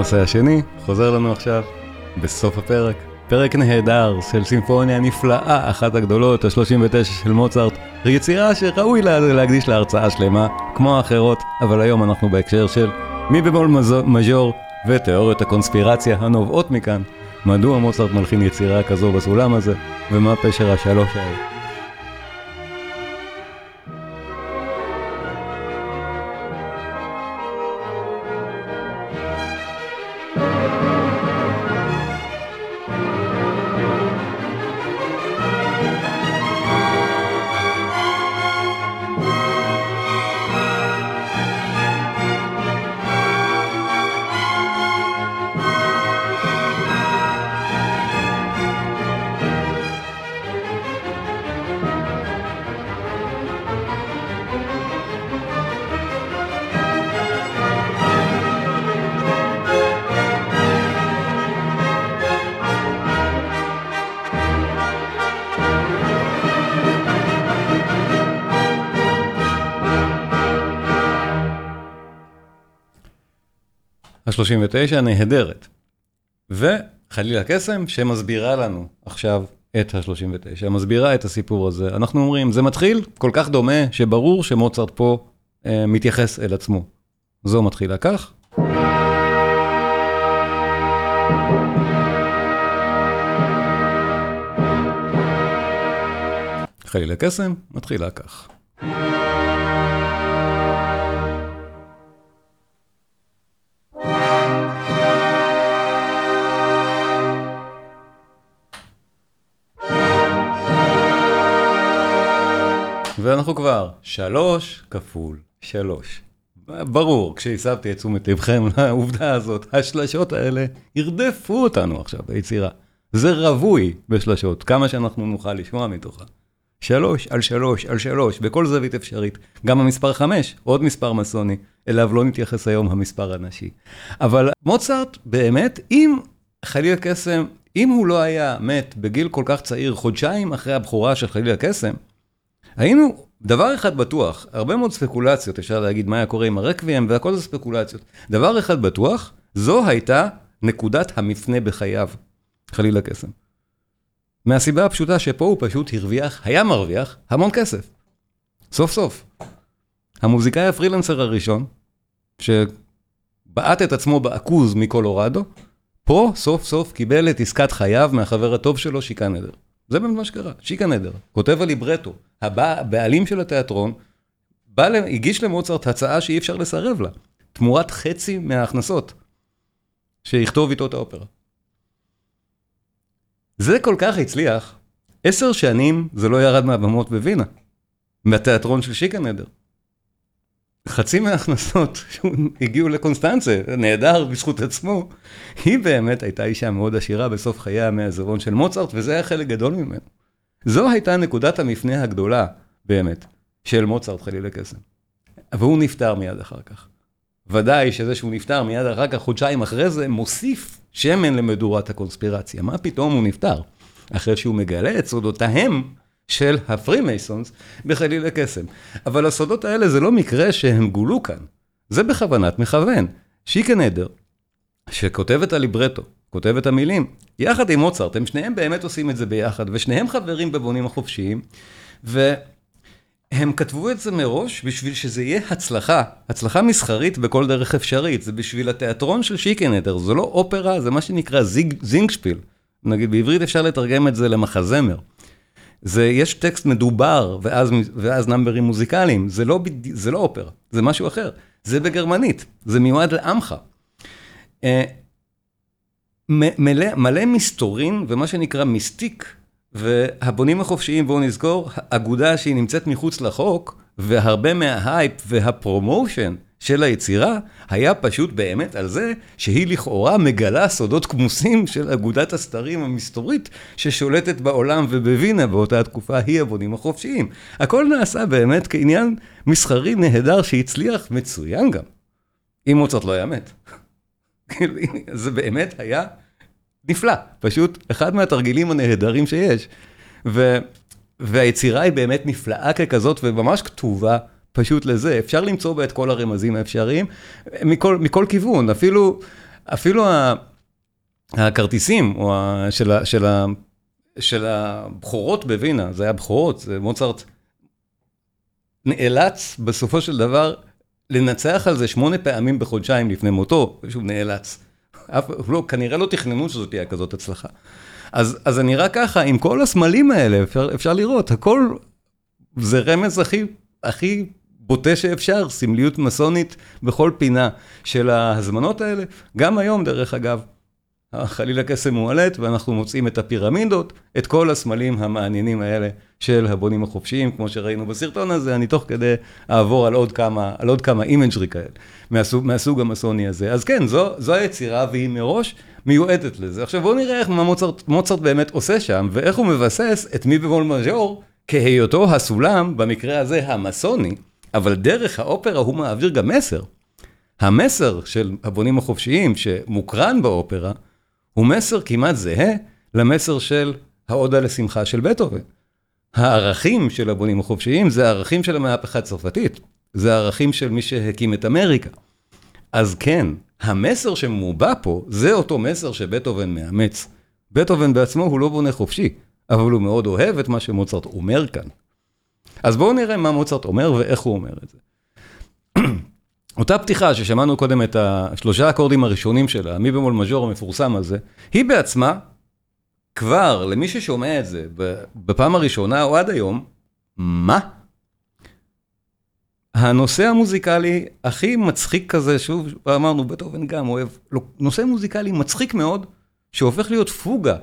הנושא 0.07 0.23
השני 0.23 0.62
חוזר 0.85 1.11
לנו 1.11 1.33
עכשיו 1.33 1.62
בסוף 2.23 2.59
הפרק. 2.59 2.97
פרק 3.29 3.57
נהדר 3.57 4.19
של 4.33 4.45
סימפוניה 4.45 5.01
נפלאה, 5.01 5.71
אחת 5.71 5.95
הגדולות, 5.95 6.45
ה-39 6.45 7.05
של 7.05 7.33
מוצרט, 7.33 7.73
יצירה 8.05 8.55
שראוי 8.55 9.03
לה 9.03 9.21
להקדיש 9.21 9.69
לה 9.69 9.75
הרצאה 9.75 10.11
שלמה, 10.11 10.49
כמו 10.75 10.97
האחרות, 10.97 11.38
אבל 11.61 11.81
היום 11.81 12.03
אנחנו 12.05 12.29
בהקשר 12.29 12.66
של 12.66 12.90
מי 13.31 13.42
במול 13.42 13.69
מז'ור 14.07 14.53
ותיאוריות 14.88 15.40
הקונספירציה 15.40 16.16
הנובעות 16.21 16.71
מכאן. 16.71 17.03
מדוע 17.47 17.79
מוצרט 17.79 18.11
מלחין 18.11 18.42
יצירה 18.42 18.83
כזו 18.83 19.12
בסולם 19.12 19.55
הזה, 19.55 19.75
ומה 20.12 20.37
פשר 20.37 20.71
השלוש 20.71 21.16
האלה. 21.16 21.56
Bye. 39.16 39.45
ה-39 74.38 75.01
נהדרת. 75.01 75.66
וחלילה 76.51 77.44
קסם 77.44 77.88
שמסבירה 77.88 78.57
לנו 78.57 78.87
עכשיו 79.07 79.44
את 79.81 79.94
ה-39, 79.94 80.68
מסבירה 80.68 81.14
את 81.14 81.25
הסיפור 81.25 81.68
הזה. 81.68 81.88
אנחנו 81.88 82.20
אומרים, 82.20 82.53
זה 82.53 82.62
מתחיל 82.62 83.05
כל 83.18 83.31
כך 83.33 83.49
דומה 83.49 83.92
שברור 83.92 84.44
שמוצרט 84.44 84.90
פה 84.94 85.27
אה, 85.66 85.87
מתייחס 85.87 86.40
אל 86.40 86.55
עצמו. 86.55 86.85
זו 87.44 87.62
מתחילה 87.62 87.96
כך. 87.96 88.33
חלילה 96.87 97.16
קסם 97.16 97.55
מתחילה 97.75 98.11
כך. 98.11 98.49
ואנחנו 113.26 113.54
כבר 113.54 113.90
שלוש 114.02 114.82
כפול 114.90 115.36
שלוש. 115.60 116.20
ברור, 116.66 117.36
כשהסבתי 117.36 117.92
את 117.92 117.96
תשומת 117.96 118.28
לבכם 118.28 118.64
לעובדה 118.76 119.32
הזאת, 119.32 119.66
השלשות 119.74 120.32
האלה 120.32 120.66
ירדפו 120.96 121.62
אותנו 121.62 122.00
עכשיו 122.00 122.20
ביצירה. 122.26 122.68
זה 123.12 123.32
רווי 123.32 123.94
בשלשות, 124.08 124.64
כמה 124.64 124.88
שאנחנו 124.88 125.26
נוכל 125.26 125.52
לשמוע 125.54 125.86
מתוכה. 125.86 126.24
שלוש 126.80 127.26
על 127.26 127.40
שלוש 127.40 127.86
על 127.86 127.98
שלוש, 127.98 128.38
בכל 128.38 128.66
זווית 128.66 128.94
אפשרית. 128.94 129.38
גם 129.66 129.80
המספר 129.80 130.12
חמש, 130.12 130.56
עוד 130.64 130.82
מספר 130.82 131.12
מסוני, 131.12 131.56
אליו 131.88 132.14
לא 132.14 132.24
נתייחס 132.24 132.68
היום 132.68 132.88
המספר 132.88 133.34
הנשי. 133.34 133.70
אבל 134.20 134.50
מוצרט, 134.64 135.18
באמת, 135.24 135.80
אם 135.90 136.18
חלילה 136.64 136.96
קסם, 136.96 137.44
אם 137.76 137.88
הוא 137.88 138.06
לא 138.06 138.18
היה 138.20 138.56
מת 138.60 138.94
בגיל 138.96 139.28
כל 139.28 139.42
כך 139.46 139.60
צעיר, 139.60 139.94
חודשיים 139.94 140.52
אחרי 140.52 140.74
הבכורה 140.74 141.16
של 141.16 141.26
חלילה 141.26 141.56
קסם, 141.56 141.94
היינו, 142.76 143.26
דבר 143.42 143.74
אחד 143.74 143.96
בטוח, 143.96 144.46
הרבה 144.52 144.76
מאוד 144.76 144.92
ספקולציות, 144.92 145.58
אפשר 145.58 145.80
להגיד 145.80 146.08
מה 146.08 146.16
היה 146.16 146.26
קורה 146.26 146.46
עם 146.46 146.58
הרקוויאם 146.58 147.06
והכל 147.08 147.34
זה 147.34 147.42
ספקולציות. 147.42 148.02
דבר 148.30 148.58
אחד 148.58 148.82
בטוח, 148.82 149.32
זו 149.54 149.86
הייתה 149.86 150.28
נקודת 150.62 151.18
המפנה 151.18 151.60
בחייו, 151.60 152.08
חלילה 152.70 153.00
קסם. 153.00 153.28
מהסיבה 154.44 154.84
הפשוטה 154.84 155.18
שפה 155.18 155.44
הוא 155.44 155.56
פשוט 155.60 155.90
הרוויח, 155.94 156.40
היה 156.44 156.64
מרוויח, 156.64 157.16
המון 157.30 157.50
כסף. 157.52 157.90
סוף 158.72 158.92
סוף. 158.92 159.24
המוזיקאי 160.22 160.66
הפרילנסר 160.66 161.20
הראשון, 161.20 161.66
שבעט 162.38 163.82
את 163.82 163.92
עצמו 163.92 164.20
בעכוז 164.20 164.74
מקולורדו, 164.74 165.44
פה 166.04 166.32
סוף 166.34 166.64
סוף 166.64 166.92
קיבל 166.92 167.30
את 167.30 167.40
עסקת 167.40 167.72
חייו 167.72 168.10
מהחבר 168.12 168.54
הטוב 168.54 168.78
שלו, 168.78 169.02
שיקה 169.02 169.28
נדר. 169.28 169.50
זה 169.88 170.01
באמת 170.01 170.16
מה 170.16 170.25
שקרה, 170.25 170.53
שיקה 170.61 170.87
נדר, 170.87 171.12
כותב 171.33 171.62
הליברטו, 171.62 172.14
הבעלים 172.42 173.27
של 173.27 173.40
התיאטרון, 173.40 173.92
בא, 174.66 174.87
הגיש 174.87 175.42
למוצרט 175.42 175.87
הצעה 175.87 176.20
שאי 176.20 176.38
אפשר 176.38 176.57
לסרב 176.57 177.01
לה, 177.01 177.09
תמורת 177.53 177.90
חצי 177.90 178.38
מההכנסות, 178.38 179.12
שיכתוב 180.25 180.70
איתו 180.70 180.87
את 180.87 180.94
האופרה. 180.94 181.25
זה 183.59 183.79
כל 183.81 183.96
כך 183.99 184.18
הצליח, 184.18 184.79
עשר 185.25 185.53
שנים 185.53 186.09
זה 186.14 186.29
לא 186.29 186.42
ירד 186.42 186.64
מהבמות 186.64 187.11
בווינה, 187.11 187.44
מהתיאטרון 188.25 188.83
של 188.83 188.92
שיקה 188.92 189.18
נדר. 189.18 189.44
חצי 190.88 191.20
מההכנסות 191.20 192.05
שהגיעו 192.11 192.88
לקונסטנצה, 192.88 193.61
נהדר 193.79 194.25
בזכות 194.25 194.61
עצמו, 194.61 195.09
היא 195.64 195.79
באמת 195.79 196.22
הייתה 196.22 196.44
אישה 196.44 196.70
מאוד 196.70 196.96
עשירה 196.96 197.29
בסוף 197.29 197.61
חייה 197.61 197.90
מהעיזבון 197.90 198.40
של 198.40 198.55
מוצרט, 198.55 198.90
וזה 198.94 199.12
היה 199.12 199.22
חלק 199.22 199.46
גדול 199.46 199.75
ממנו. 199.75 200.01
זו 200.64 200.90
הייתה 200.90 201.16
נקודת 201.16 201.59
המפנה 201.59 202.03
הגדולה, 202.03 202.46
באמת, 202.85 203.25
של 203.64 203.85
מוצרט 203.85 204.22
חליל 204.22 204.50
הקסם. 204.50 204.76
והוא 205.55 205.79
נפטר 205.79 206.14
מיד 206.14 206.40
אחר 206.40 206.61
כך. 206.66 206.88
ודאי 207.46 207.92
שזה 207.92 208.14
שהוא 208.14 208.31
נפטר 208.31 208.62
מיד 208.62 208.87
אחר 208.87 209.07
כך, 209.07 209.18
חודשיים 209.18 209.62
אחרי 209.62 209.90
זה, 209.90 210.09
מוסיף 210.09 210.81
שמן 210.92 211.35
למדורת 211.35 211.90
הקונספירציה. 211.90 212.62
מה 212.62 212.79
פתאום 212.79 213.12
הוא 213.12 213.22
נפטר? 213.22 213.61
אחרי 214.12 214.37
שהוא 214.37 214.55
מגלה 214.55 214.99
את 214.99 215.07
סודותיהם 215.07 215.83
של 216.28 216.58
ה 216.68 216.76
Freemasons 216.76 217.52
בחליל 217.84 218.26
הקסם. 218.26 218.64
אבל 219.06 219.26
הסודות 219.26 219.64
האלה 219.64 219.88
זה 219.88 220.00
לא 220.00 220.12
מקרה 220.12 220.52
שהם 220.52 220.90
גולו 220.90 221.22
כאן, 221.22 221.38
זה 221.88 222.02
בכוונת 222.02 222.58
מכוון. 222.58 223.06
שיקה 223.44 223.74
נדר, 223.74 224.06
שכותב 224.90 225.40
את 225.42 225.52
הליברטו, 225.52 226.02
כותב 226.30 226.56
את 226.56 226.66
המילים, 226.66 227.06
יחד 227.38 227.70
עם 227.70 227.80
מוצרט, 227.80 228.16
הם 228.16 228.26
שניהם 228.26 228.54
באמת 228.54 228.84
עושים 228.84 229.10
את 229.10 229.16
זה 229.16 229.26
ביחד, 229.26 229.66
ושניהם 229.72 230.08
חברים 230.08 230.52
בבונים 230.52 230.86
החופשיים, 230.86 231.40
והם 232.04 233.52
כתבו 233.56 233.90
את 233.90 234.00
זה 234.00 234.10
מראש 234.10 234.64
בשביל 234.64 234.94
שזה 234.94 235.22
יהיה 235.22 235.40
הצלחה, 235.50 236.02
הצלחה 236.28 236.62
מסחרית 236.62 237.18
בכל 237.18 237.46
דרך 237.46 237.74
אפשרית, 237.74 238.22
זה 238.22 238.32
בשביל 238.32 238.68
התיאטרון 238.68 239.22
של 239.22 239.36
שיקה 239.36 239.68
נדר, 239.68 239.98
זה 239.98 240.14
לא 240.14 240.22
אופרה, 240.22 240.80
זה 240.80 240.90
מה 240.90 241.00
שנקרא 241.00 241.42
זיג, 241.42 241.74
זינגשפיל. 241.82 242.38
נגיד 242.84 243.10
בעברית 243.10 243.42
אפשר 243.42 243.62
לתרגם 243.62 244.08
את 244.08 244.16
זה 244.16 244.28
למחזמר. 244.28 244.96
זה, 245.87 246.07
יש 246.07 246.35
טקסט 246.35 246.66
מדובר, 246.66 247.38
ואז, 247.42 247.70
ואז 247.94 248.29
נאמברים 248.29 248.64
מוזיקליים, 248.64 249.29
זה 249.29 249.44
לא, 249.44 249.61
זה 249.92 250.11
לא 250.11 250.18
אופרה, 250.18 250.51
זה 250.70 250.83
משהו 250.83 251.07
אחר. 251.07 251.31
זה 251.64 251.81
בגרמנית, 251.81 252.44
זה 252.64 252.81
מיועד 252.81 253.12
לעמך. 253.12 253.55
אה, 254.64 254.85
מלא, 256.29 257.25
מסתורין 257.27 258.05
ומה 258.09 258.27
שנקרא 258.27 258.64
מיסטיק, 258.64 259.35
והבונים 259.72 260.61
החופשיים, 260.61 261.07
בואו 261.07 261.20
נזכור, 261.20 261.70
אגודה 261.90 262.37
שהיא 262.37 262.55
נמצאת 262.55 262.87
מחוץ 262.87 263.20
לחוק, 263.20 263.79
והרבה 263.99 264.55
מההייפ 264.55 265.12
והפרומושן 265.27 266.35
של 266.66 266.83
היצירה 266.83 267.38
היה 267.68 267.94
פשוט 267.94 268.33
באמת 268.33 268.76
על 268.76 268.88
זה 268.88 269.12
שהיא 269.37 269.66
לכאורה 269.66 270.18
מגלה 270.18 270.68
סודות 270.68 271.07
כמוסים 271.07 271.66
של 271.66 271.92
אגודת 271.92 272.33
הסתרים 272.33 272.83
המסתורית 272.83 273.50
ששולטת 273.76 274.40
בעולם 274.40 274.87
ובווינה 274.90 275.46
באותה 275.46 275.81
התקופה 275.81 276.18
היא 276.18 276.40
הבונים 276.40 276.74
החופשיים. 276.74 277.29
הכל 277.61 277.87
נעשה 277.98 278.26
באמת 278.26 278.66
כעניין 278.66 279.16
מסחרי 279.46 279.94
נהדר 279.94 280.42
שהצליח 280.42 281.11
מצוין 281.11 281.70
גם. 281.70 281.83
אם 282.66 282.76
מוצרט 282.76 283.05
לא 283.05 283.12
היה 283.12 283.26
מת. 283.26 283.50
זה 285.22 285.31
באמת 285.31 285.74
היה 285.79 286.05
נפלא, 286.88 287.14
פשוט 287.40 287.85
אחד 287.90 288.14
מהתרגילים 288.14 288.70
הנהדרים 288.70 289.26
שיש. 289.26 289.68
ו... 290.26 290.59
והיצירה 291.20 291.81
היא 291.81 291.92
באמת 291.92 292.26
נפלאה 292.26 292.72
ככזאת 292.72 293.20
וממש 293.22 293.62
כתובה. 293.62 294.18
פשוט 294.57 294.87
לזה, 294.87 295.19
אפשר 295.19 295.40
למצוא 295.40 295.73
בה 295.73 295.85
את 295.85 295.92
כל 295.92 296.11
הרמזים 296.11 296.57
האפשריים, 296.57 297.07
מכל, 297.62 297.99
מכל 297.99 298.27
כיוון, 298.29 298.71
אפילו 298.71 299.21
אפילו 299.64 300.05
הכרטיסים 301.33 302.19
של 304.19 304.47
הבכורות 304.47 305.45
בווינה, 305.45 305.92
זה 305.92 306.03
היה 306.03 306.12
בכורות, 306.12 306.61
זה 306.61 306.79
מוצרט 306.81 307.25
נאלץ 308.85 309.57
בסופו 309.59 310.01
של 310.01 310.16
דבר 310.16 310.55
לנצח 311.11 311.66
על 311.66 311.77
זה 311.77 311.88
שמונה 311.88 312.19
פעמים 312.19 312.59
בחודשיים 312.59 313.11
לפני 313.11 313.31
מותו, 313.31 313.81
שהוא 313.88 314.03
נאלץ. 314.03 314.59
אף, 315.11 315.25
לא, 315.49 315.64
כנראה 315.69 315.97
לא 315.97 316.07
תכננו 316.07 316.49
שזאת 316.49 316.71
תהיה 316.71 316.85
כזאת 316.85 317.14
הצלחה. 317.14 317.49
אז, 318.12 318.38
אז 318.45 318.55
זה 318.55 318.62
נראה 318.62 318.88
ככה, 318.88 319.23
עם 319.23 319.38
כל 319.38 319.62
הסמלים 319.62 320.11
האלה, 320.11 320.42
אפשר, 320.42 320.71
אפשר 320.75 320.92
לראות, 320.92 321.31
הכל 321.31 321.69
זה 322.57 322.81
רמז 322.81 323.19
הכי, 323.19 323.45
הכי 323.83 324.27
בוטה 324.66 324.96
שאפשר, 324.96 325.48
סמליות 325.48 325.98
מסונית 325.98 326.57
בכל 326.83 327.11
פינה 327.18 327.48
של 327.85 328.11
ההזמנות 328.11 328.81
האלה. 328.81 329.05
גם 329.37 329.59
היום, 329.59 329.85
דרך 329.85 330.14
אגב, 330.14 330.40
חליל 331.24 331.62
הקסם 331.62 331.94
מועלת, 331.94 332.38
ואנחנו 332.38 332.74
מוצאים 332.74 333.07
את 333.07 333.18
הפירמידות, 333.18 333.92
את 334.18 334.26
כל 334.26 334.50
הסמלים 334.50 335.02
המעניינים 335.02 335.61
האלה 335.61 335.88
של 336.20 336.46
הבונים 336.46 336.83
החופשיים, 336.83 337.31
כמו 337.31 337.48
שראינו 337.48 337.87
בסרטון 337.87 338.31
הזה, 338.31 338.55
אני 338.55 338.66
תוך 338.66 338.85
כדי 338.88 339.14
אעבור 339.50 339.87
על 339.87 339.94
עוד 339.94 340.12
כמה, 340.12 340.55
על 340.59 340.68
עוד 340.68 340.81
כמה 340.81 341.05
imagery 341.05 341.48
כאלה, 341.48 341.64
מהסוג, 342.11 342.46
מהסוג 342.46 342.81
המסוני 342.81 343.29
הזה. 343.29 343.52
אז 343.52 343.64
כן, 343.64 343.87
זו, 343.87 344.14
זו 344.18 344.35
היצירה 344.35 344.87
והיא 344.92 345.09
מראש 345.09 345.55
מיועדת 345.87 346.40
לזה. 346.40 346.62
עכשיו 346.62 346.81
בואו 346.81 346.94
נראה 346.94 347.18
איך 347.18 347.31
מה 347.31 347.44
מוצרט, 347.44 347.88
מוצרט 347.88 348.20
באמת 348.20 348.50
עושה 348.50 348.81
שם, 348.81 349.09
ואיך 349.12 349.37
הוא 349.37 349.46
מבסס 349.46 350.07
את 350.14 350.26
מי 350.26 350.38
במול 350.38 350.64
מז'ור 350.64 351.22
כהיותו 351.48 352.14
הסולם, 352.14 352.76
במקרה 352.76 353.18
הזה 353.18 353.52
המסוני, 353.52 354.14
אבל 354.57 354.75
דרך 354.75 355.21
האופרה 355.21 355.59
הוא 355.59 355.75
מעביר 355.75 356.09
גם 356.09 356.29
מסר. 356.29 356.62
המסר 357.40 358.05
של 358.05 358.37
הבונים 358.45 358.79
החופשיים 358.79 359.37
שמוקרן 359.37 360.23
באופרה, 360.23 360.73
הוא 361.35 361.47
מסר 361.47 361.81
כמעט 361.81 362.16
זהה 362.16 362.53
למסר 362.95 363.38
של 363.38 363.75
העודה 364.09 364.40
לשמחה 364.40 364.85
של 364.85 365.01
בטהובן. 365.01 365.40
הערכים 366.14 366.90
של 366.90 367.11
הבונים 367.11 367.40
החופשיים 367.40 367.90
זה 367.90 368.07
הערכים 368.07 368.45
של 368.45 368.57
המהפכה 368.57 368.99
הצרפתית, 368.99 369.61
זה 369.95 370.14
הערכים 370.14 370.53
של 370.53 370.69
מי 370.69 370.83
שהקים 370.83 371.35
את 371.35 371.45
אמריקה. 371.45 371.90
אז 372.73 372.95
כן, 372.95 373.27
המסר 373.61 374.14
שמובע 374.14 374.73
פה, 374.83 375.05
זה 375.09 375.33
אותו 375.33 375.59
מסר 375.59 375.92
שבטהובן 375.92 376.51
מאמץ. 376.51 377.09
בטהובן 377.53 377.92
בעצמו 377.92 378.25
הוא 378.25 378.40
לא 378.40 378.49
בונה 378.49 378.73
חופשי, 378.73 379.14
אבל 379.51 379.71
הוא 379.71 379.83
מאוד 379.83 380.07
אוהב 380.07 380.38
את 380.38 380.49
מה 380.49 380.61
שמוצרט 380.61 381.07
אומר 381.07 381.47
כאן. 381.47 381.69
אז 382.66 382.76
בואו 382.76 382.92
נראה 382.92 383.16
מה 383.16 383.31
מוצרט 383.31 383.64
אומר 383.64 383.92
ואיך 383.92 384.20
הוא 384.20 384.35
אומר 384.35 384.52
את 384.62 384.68
זה. 384.68 384.79
אותה 386.59 386.79
פתיחה 386.79 387.14
ששמענו 387.14 387.57
קודם 387.57 387.83
את 387.83 387.96
השלושה 387.96 388.70
אקורדים 388.70 389.05
הראשונים 389.05 389.48
שלה, 389.48 389.79
מי 389.79 389.92
במול 389.92 390.12
מז'ור 390.12 390.46
המפורסם 390.46 390.96
הזה, 390.96 391.18
היא 391.52 391.64
בעצמה, 391.64 392.18
כבר 393.14 393.66
למי 393.66 393.88
ששומע 393.88 394.40
את 394.40 394.46
זה 394.46 394.66
בפעם 395.16 395.55
הראשונה 395.55 396.02
או 396.02 396.16
עד 396.16 396.31
היום, 396.31 396.64
מה? 397.16 397.59
הנושא 399.74 400.24
המוזיקלי 400.24 401.07
הכי 401.24 401.57
מצחיק 401.57 402.12
כזה, 402.12 402.38
שוב 402.38 402.66
אמרנו, 402.88 403.24
בטהובן 403.24 403.66
גם 403.66 403.88
אוהב, 403.88 404.09
לא, 404.33 404.40
נושא 404.61 404.83
מוזיקלי 404.83 405.33
מצחיק 405.33 405.74
מאוד, 405.74 406.07
שהופך 406.52 406.90
להיות 406.90 407.09
פוגה 407.09 407.57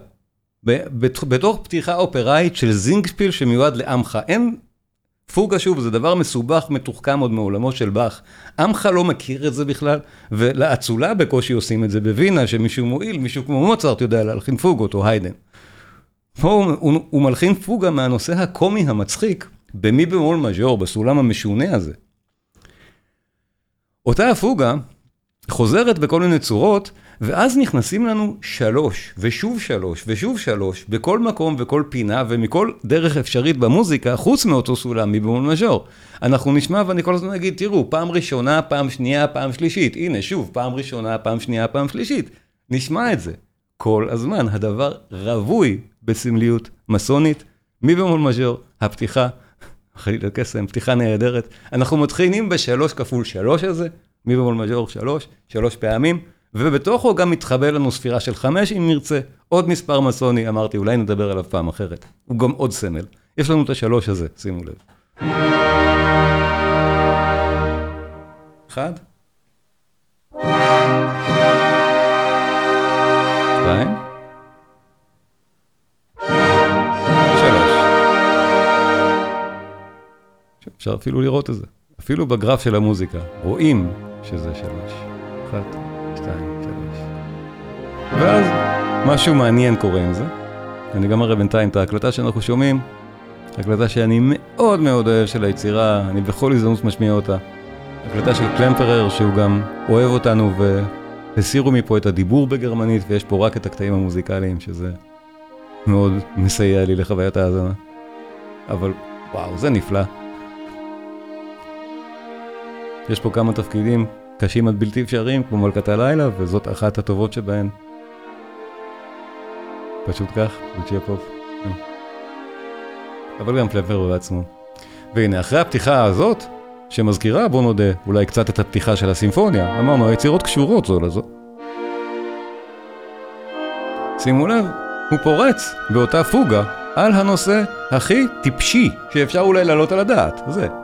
בתוך 1.27 1.59
פתיחה 1.63 1.95
אופראית 1.95 2.55
של 2.55 2.71
זינגשפיל 2.71 3.31
שמיועד 3.31 3.75
לעמך. 3.75 4.19
אין 4.27 4.57
פוגה 5.33 5.59
שוב, 5.59 5.79
זה 5.79 5.91
דבר 5.91 6.15
מסובך, 6.15 6.65
מתוחכם 6.69 7.19
עוד 7.19 7.31
מעולמו 7.31 7.71
של 7.71 7.89
באך. 7.89 8.21
עמך 8.59 8.89
לא 8.93 9.03
מכיר 9.03 9.47
את 9.47 9.53
זה 9.53 9.65
בכלל, 9.65 9.99
ולאצולה 10.31 11.13
בקושי 11.13 11.53
עושים 11.53 11.83
את 11.83 11.91
זה 11.91 12.01
בווינה, 12.01 12.47
שמישהו 12.47 12.85
מועיל, 12.85 13.17
מישהו 13.17 13.45
כמו 13.45 13.65
מוצרט 13.65 14.01
יודע 14.01 14.23
להלחין 14.23 14.57
פוגות, 14.57 14.93
או 14.93 15.07
היידן. 15.07 15.31
פה 16.41 16.51
הוא, 16.51 16.73
הוא, 16.79 17.05
הוא 17.09 17.21
מלחין 17.21 17.55
פוגה 17.55 17.91
מהנושא 17.91 18.33
הקומי 18.33 18.81
המצחיק, 18.81 19.49
במי 19.73 20.05
במול 20.05 20.37
מז'ור, 20.37 20.77
בסולם 20.77 21.19
המשונה 21.19 21.75
הזה. 21.75 21.93
אותה 24.05 24.29
הפוגה 24.29 24.75
חוזרת 25.49 25.99
בכל 25.99 26.21
מיני 26.21 26.39
צורות, 26.39 26.91
ואז 27.21 27.57
נכנסים 27.57 28.05
לנו 28.05 28.37
שלוש, 28.41 29.13
ושוב 29.17 29.61
שלוש, 29.61 30.03
ושוב 30.07 30.39
שלוש, 30.39 30.85
בכל 30.89 31.19
מקום 31.19 31.55
וכל 31.59 31.83
פינה, 31.89 32.23
ומכל 32.29 32.71
דרך 32.85 33.17
אפשרית 33.17 33.57
במוזיקה, 33.57 34.15
חוץ 34.15 34.45
מאותו 34.45 34.75
סולם 34.75 35.11
מבמול 35.11 35.41
מז'ור. 35.41 35.85
אנחנו 36.21 36.53
נשמע 36.53 36.83
ואני 36.87 37.03
כל 37.03 37.15
הזמן 37.15 37.33
אגיד, 37.33 37.53
תראו, 37.57 37.89
פעם 37.89 38.11
ראשונה, 38.11 38.61
פעם 38.61 38.89
שנייה, 38.89 39.27
פעם 39.27 39.53
שלישית. 39.53 39.95
הנה, 39.95 40.21
שוב, 40.21 40.49
פעם 40.53 40.73
ראשונה, 40.73 41.17
פעם 41.17 41.39
שנייה, 41.39 41.67
פעם 41.67 41.89
שלישית. 41.89 42.29
נשמע 42.69 43.13
את 43.13 43.19
זה. 43.19 43.31
כל 43.77 44.07
הזמן, 44.11 44.47
הדבר 44.51 44.93
רווי 45.11 45.77
בסמליות 46.03 46.69
מסונית, 46.89 47.43
מי 47.81 47.95
במול 47.95 48.19
מז'ור, 48.19 48.59
הפתיחה, 48.81 49.27
חלילה 49.95 50.29
קסם, 50.29 50.67
פתיחה 50.67 50.95
נהדרת. 50.95 51.47
אנחנו 51.73 51.97
מתחילים 51.97 52.49
בשלוש 52.49 52.93
כפול 52.93 53.23
שלוש 53.23 53.63
הזה, 53.63 53.87
מי 54.25 54.35
במול 54.35 54.55
מז'ור 54.55 54.87
שלוש, 54.87 55.27
שלוש 55.47 55.75
פעמים. 55.75 56.19
ובתוכו 56.55 57.15
גם 57.15 57.31
מתחבא 57.31 57.69
לנו 57.69 57.91
ספירה 57.91 58.19
של 58.19 58.35
חמש, 58.35 58.71
אם 58.71 58.87
נרצה. 58.87 59.19
עוד 59.49 59.69
מספר 59.69 59.99
מסוני, 59.99 60.49
אמרתי, 60.49 60.77
אולי 60.77 60.97
נדבר 60.97 61.31
עליו 61.31 61.43
פעם 61.49 61.67
אחרת. 61.67 62.05
הוא 62.25 62.39
גם 62.39 62.51
עוד 62.51 62.71
סמל. 62.71 63.05
יש 63.37 63.49
לנו 63.49 63.63
את 63.63 63.69
השלוש 63.69 64.09
הזה, 64.09 64.27
שימו 64.37 64.61
לב. 64.63 64.73
אחד. 68.69 68.93
שתיים. 73.61 73.87
שלוש. 77.39 77.71
אפשר 80.77 80.95
אפילו 80.95 81.21
לראות 81.21 81.49
את 81.49 81.55
זה. 81.55 81.65
אפילו 81.99 82.25
בגרף 82.27 82.61
של 82.61 82.75
המוזיקה, 82.75 83.19
רואים 83.43 83.91
שזה 84.23 84.55
שלוש. 84.55 84.91
אחת. 85.49 85.92
שתיים, 86.15 86.61
שלוש. 86.63 86.97
ואז 88.19 88.45
משהו 89.05 89.35
מעניין 89.35 89.75
קורה 89.75 90.01
עם 90.01 90.13
זה. 90.13 90.23
אני 90.93 91.07
גם 91.07 91.21
אראה 91.21 91.35
בינתיים 91.35 91.69
את 91.69 91.75
ההקלטה 91.75 92.11
שאנחנו 92.11 92.41
שומעים, 92.41 92.79
הקלטה 93.57 93.89
שאני 93.89 94.19
מאוד 94.21 94.79
מאוד 94.79 95.07
אוהב 95.07 95.25
של 95.25 95.43
היצירה, 95.43 96.01
אני 96.09 96.21
בכל 96.21 96.51
הזדמנות 96.51 96.83
משמיע 96.83 97.11
אותה. 97.11 97.37
הקלטה 98.05 98.35
של 98.35 98.43
קלמפרר, 98.57 99.09
שהוא 99.09 99.33
גם 99.33 99.61
אוהב 99.89 100.11
אותנו, 100.11 100.51
והסירו 101.35 101.71
מפה 101.71 101.97
את 101.97 102.05
הדיבור 102.05 102.47
בגרמנית, 102.47 103.03
ויש 103.07 103.23
פה 103.23 103.45
רק 103.45 103.57
את 103.57 103.65
הקטעים 103.65 103.93
המוזיקליים, 103.93 104.59
שזה 104.59 104.91
מאוד 105.87 106.13
מסייע 106.37 106.85
לי 106.85 106.95
לחוויית 106.95 107.37
ההאזנה. 107.37 107.71
אבל 108.69 108.91
וואו, 109.33 109.57
זה 109.57 109.69
נפלא. 109.69 110.01
יש 113.09 113.19
פה 113.19 113.29
כמה 113.29 113.53
תפקידים 113.53 114.05
קשים 114.37 114.67
עד 114.67 114.79
בלתי 114.79 115.01
אפשריים, 115.01 115.43
כמו 115.43 115.57
מלכת 115.57 115.89
הלילה, 115.89 116.29
וזאת 116.37 116.67
אחת 116.67 116.97
הטובות 116.97 117.33
שבהן. 117.33 117.69
פשוט 120.05 120.29
כך, 120.35 120.51
לוצ'יאפוב. 120.77 121.19
אבל 123.39 123.59
גם 123.59 123.69
פלפר 123.69 124.07
בעצמו. 124.09 124.43
והנה, 125.15 125.39
אחרי 125.39 125.59
הפתיחה 125.59 126.03
הזאת, 126.03 126.43
שמזכירה, 126.89 127.47
בוא 127.47 127.61
נודה, 127.61 127.91
אולי 128.07 128.25
קצת 128.25 128.49
את 128.49 128.59
הפתיחה 128.59 128.95
של 128.95 129.09
הסימפוניה, 129.09 129.79
אמרנו, 129.79 130.07
היצירות 130.07 130.43
קשורות 130.43 130.85
זו 130.85 130.99
לזו. 130.99 131.21
שימו 134.19 134.47
לב, 134.47 134.65
הוא 135.09 135.19
פורץ 135.23 135.75
באותה 135.89 136.23
פוגה 136.23 136.63
על 136.95 137.11
הנושא 137.11 137.63
הכי 137.91 138.23
טיפשי 138.43 138.89
שאפשר 139.13 139.39
אולי 139.39 139.65
להעלות 139.65 139.91
על 139.91 139.99
הדעת, 139.99 140.41
זה. 140.47 140.82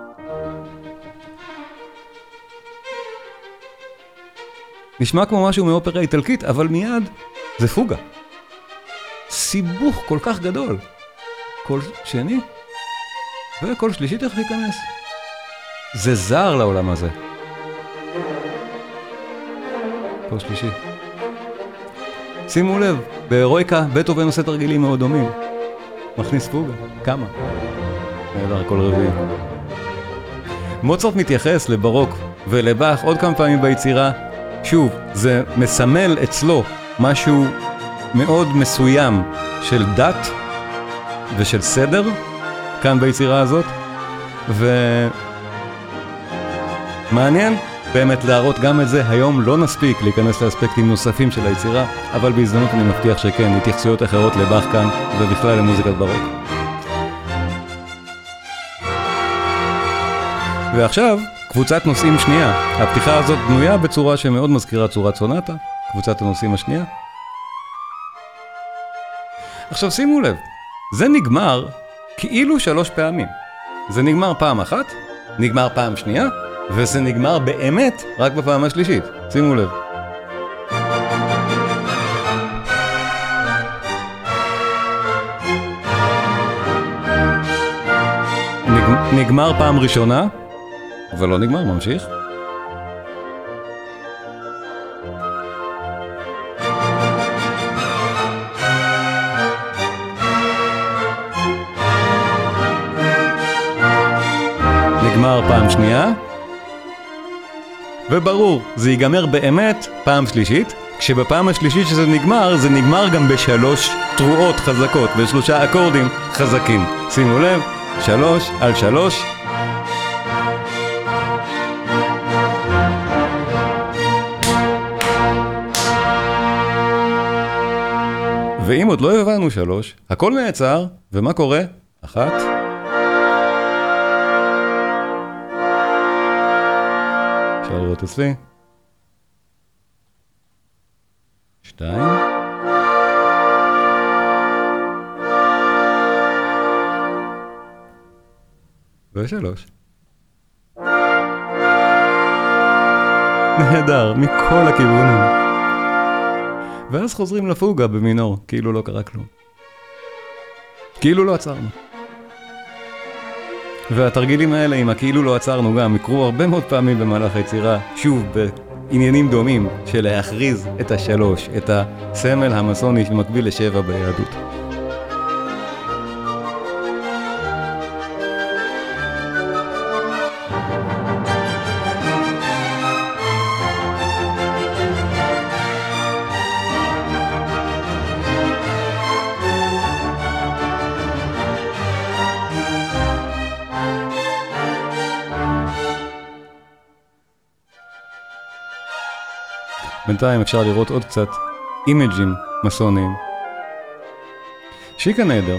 נשמע 4.99 5.25
כמו 5.25 5.47
משהו 5.47 5.65
מאופרה 5.65 6.01
איטלקית, 6.01 6.43
אבל 6.43 6.67
מיד 6.67 7.09
זה 7.57 7.67
פוגה. 7.67 7.95
סיבוך 9.29 10.03
כל 10.07 10.19
כך 10.21 10.39
גדול. 10.39 10.77
קול 11.67 11.81
שני, 12.03 12.39
וקול 13.63 13.93
שלישי 13.93 14.17
תכף 14.17 14.37
ייכנס. 14.37 14.75
זה 15.93 16.15
זר 16.15 16.55
לעולם 16.55 16.89
הזה. 16.89 17.07
קול 20.29 20.39
שלישי. 20.39 20.67
שימו 22.47 22.79
לב, 22.79 22.97
בהירואיקה 23.29 23.85
בטהובן 23.93 24.25
עושה 24.25 24.43
תרגילים 24.43 24.81
מאוד 24.81 24.99
דומים. 24.99 25.29
מכניס 26.17 26.47
פוגה, 26.47 26.73
כמה? 27.03 27.25
נהדר, 28.35 28.63
קול 28.63 28.79
רביעי. 28.81 29.09
מוצרט 30.83 31.15
מתייחס 31.15 31.69
לברוק 31.69 32.09
ולבאך 32.47 33.03
עוד 33.03 33.17
כמה 33.17 33.35
פעמים 33.35 33.61
ביצירה 33.61 34.11
שוב, 34.63 34.95
זה 35.13 35.43
מסמל 35.57 36.17
אצלו 36.23 36.63
משהו 36.99 37.45
מאוד 38.13 38.47
מסוים 38.55 39.23
של 39.61 39.85
דת 39.95 40.27
ושל 41.37 41.61
סדר 41.61 42.03
כאן 42.81 42.99
ביצירה 42.99 43.39
הזאת, 43.39 43.65
ומעניין 47.11 47.55
באמת 47.93 48.25
להראות 48.25 48.59
גם 48.59 48.81
את 48.81 48.89
זה, 48.89 49.09
היום 49.09 49.41
לא 49.41 49.57
נספיק 49.57 50.01
להיכנס 50.01 50.41
לאספקטים 50.41 50.87
נוספים 50.87 51.31
של 51.31 51.47
היצירה, 51.47 51.85
אבל 52.13 52.31
בהזדמנות 52.31 52.69
אני 52.73 52.83
מבטיח 52.83 53.17
שכן, 53.17 53.53
התייחסויות 53.57 54.03
אחרות 54.03 54.35
לבאך 54.35 54.63
כאן, 54.71 54.89
ובכלל 55.19 55.57
למוזיקת 55.57 55.93
ברוק. 55.97 56.38
ועכשיו, 60.75 61.19
קבוצת 61.51 61.85
נושאים 61.85 62.19
שנייה. 62.19 62.51
הפתיחה 62.83 63.17
הזאת 63.17 63.37
בנויה 63.47 63.77
בצורה 63.77 64.17
שמאוד 64.17 64.49
מזכירה 64.49 64.87
צורת 64.87 65.15
סונטה, 65.15 65.53
קבוצת 65.91 66.21
הנושאים 66.21 66.53
השנייה. 66.53 66.83
עכשיו 69.71 69.91
שימו 69.91 70.21
לב, 70.21 70.35
זה 70.97 71.07
נגמר 71.07 71.67
כאילו 72.17 72.59
שלוש 72.59 72.89
פעמים. 72.89 73.27
זה 73.89 74.01
נגמר 74.01 74.33
פעם 74.39 74.61
אחת, 74.61 74.85
נגמר 75.39 75.67
פעם 75.75 75.97
שנייה, 75.97 76.25
וזה 76.69 76.99
נגמר 77.01 77.39
באמת 77.39 78.03
רק 78.19 78.31
בפעם 78.33 78.63
השלישית. 78.63 79.03
שימו 79.33 79.55
לב. 79.55 79.69
נג... 88.67 89.13
נגמר 89.13 89.53
פעם 89.57 89.79
ראשונה, 89.79 90.27
אבל 91.13 91.29
לא 91.29 91.37
נגמר, 91.37 91.63
ממשיך. 91.63 92.03
נגמר 105.03 105.41
פעם 105.47 105.69
שנייה, 105.69 106.11
וברור, 108.11 108.61
זה 108.75 108.91
ייגמר 108.91 109.25
באמת 109.25 109.87
פעם 110.03 110.27
שלישית, 110.27 110.73
כשבפעם 110.99 111.47
השלישית 111.47 111.87
שזה 111.87 112.05
נגמר, 112.05 112.57
זה 112.57 112.69
נגמר 112.69 113.09
גם 113.09 113.27
בשלוש 113.27 113.89
תרועות 114.17 114.55
חזקות, 114.55 115.09
בשלושה 115.19 115.63
אקורדים 115.63 116.07
חזקים. 116.33 116.85
שימו 117.09 117.39
לב, 117.39 117.61
שלוש 118.01 118.49
על 118.61 118.75
שלוש. 118.75 119.38
ואם 128.69 128.87
עוד 128.87 129.01
לא 129.01 129.21
הבנו 129.21 129.51
שלוש, 129.51 129.95
הכל 130.09 130.33
נעצר, 130.33 130.85
ומה 131.11 131.33
קורה? 131.33 131.61
אחת. 132.01 132.33
אפשר 137.61 137.81
לראות 137.81 138.03
אצלי. 138.03 138.33
שתיים. 141.63 142.01
ושלוש. 149.15 149.67
נהדר, 153.59 154.13
מכל 154.13 154.67
הכיוונים. 154.67 155.48
ואז 156.91 157.13
חוזרים 157.13 157.47
לפוגה 157.47 157.87
במינור, 157.87 158.37
כאילו 158.47 158.73
לא 158.73 158.81
קרה 158.81 159.03
כלום. 159.03 159.25
כאילו 161.01 161.23
לא 161.23 161.33
עצרנו. 161.35 161.67
והתרגילים 163.91 164.53
האלה 164.53 164.75
עם 164.75 164.89
הכאילו 164.89 165.23
לא 165.23 165.35
עצרנו 165.35 165.75
גם 165.75 165.95
יקרו 165.95 166.23
הרבה 166.23 166.47
מאוד 166.47 166.63
פעמים 166.63 166.99
במהלך 166.99 167.35
היצירה, 167.35 167.79
שוב 167.95 168.23
בעניינים 168.33 169.29
דומים 169.29 169.67
של 169.85 170.03
להכריז 170.03 170.67
את 170.81 170.91
השלוש, 170.91 171.49
את 171.57 171.69
הסמל 171.73 172.53
המסוני 172.53 173.05
שמקביל 173.05 173.47
לשבע 173.47 173.81
ביהדות. 173.81 174.58
בינתיים 200.09 200.41
אפשר 200.41 200.63
לראות 200.63 200.89
עוד 200.89 201.05
קצת 201.05 201.27
אימג'ים 201.87 202.33
מסוניים. 202.63 203.13
שיקנדר, 204.97 205.57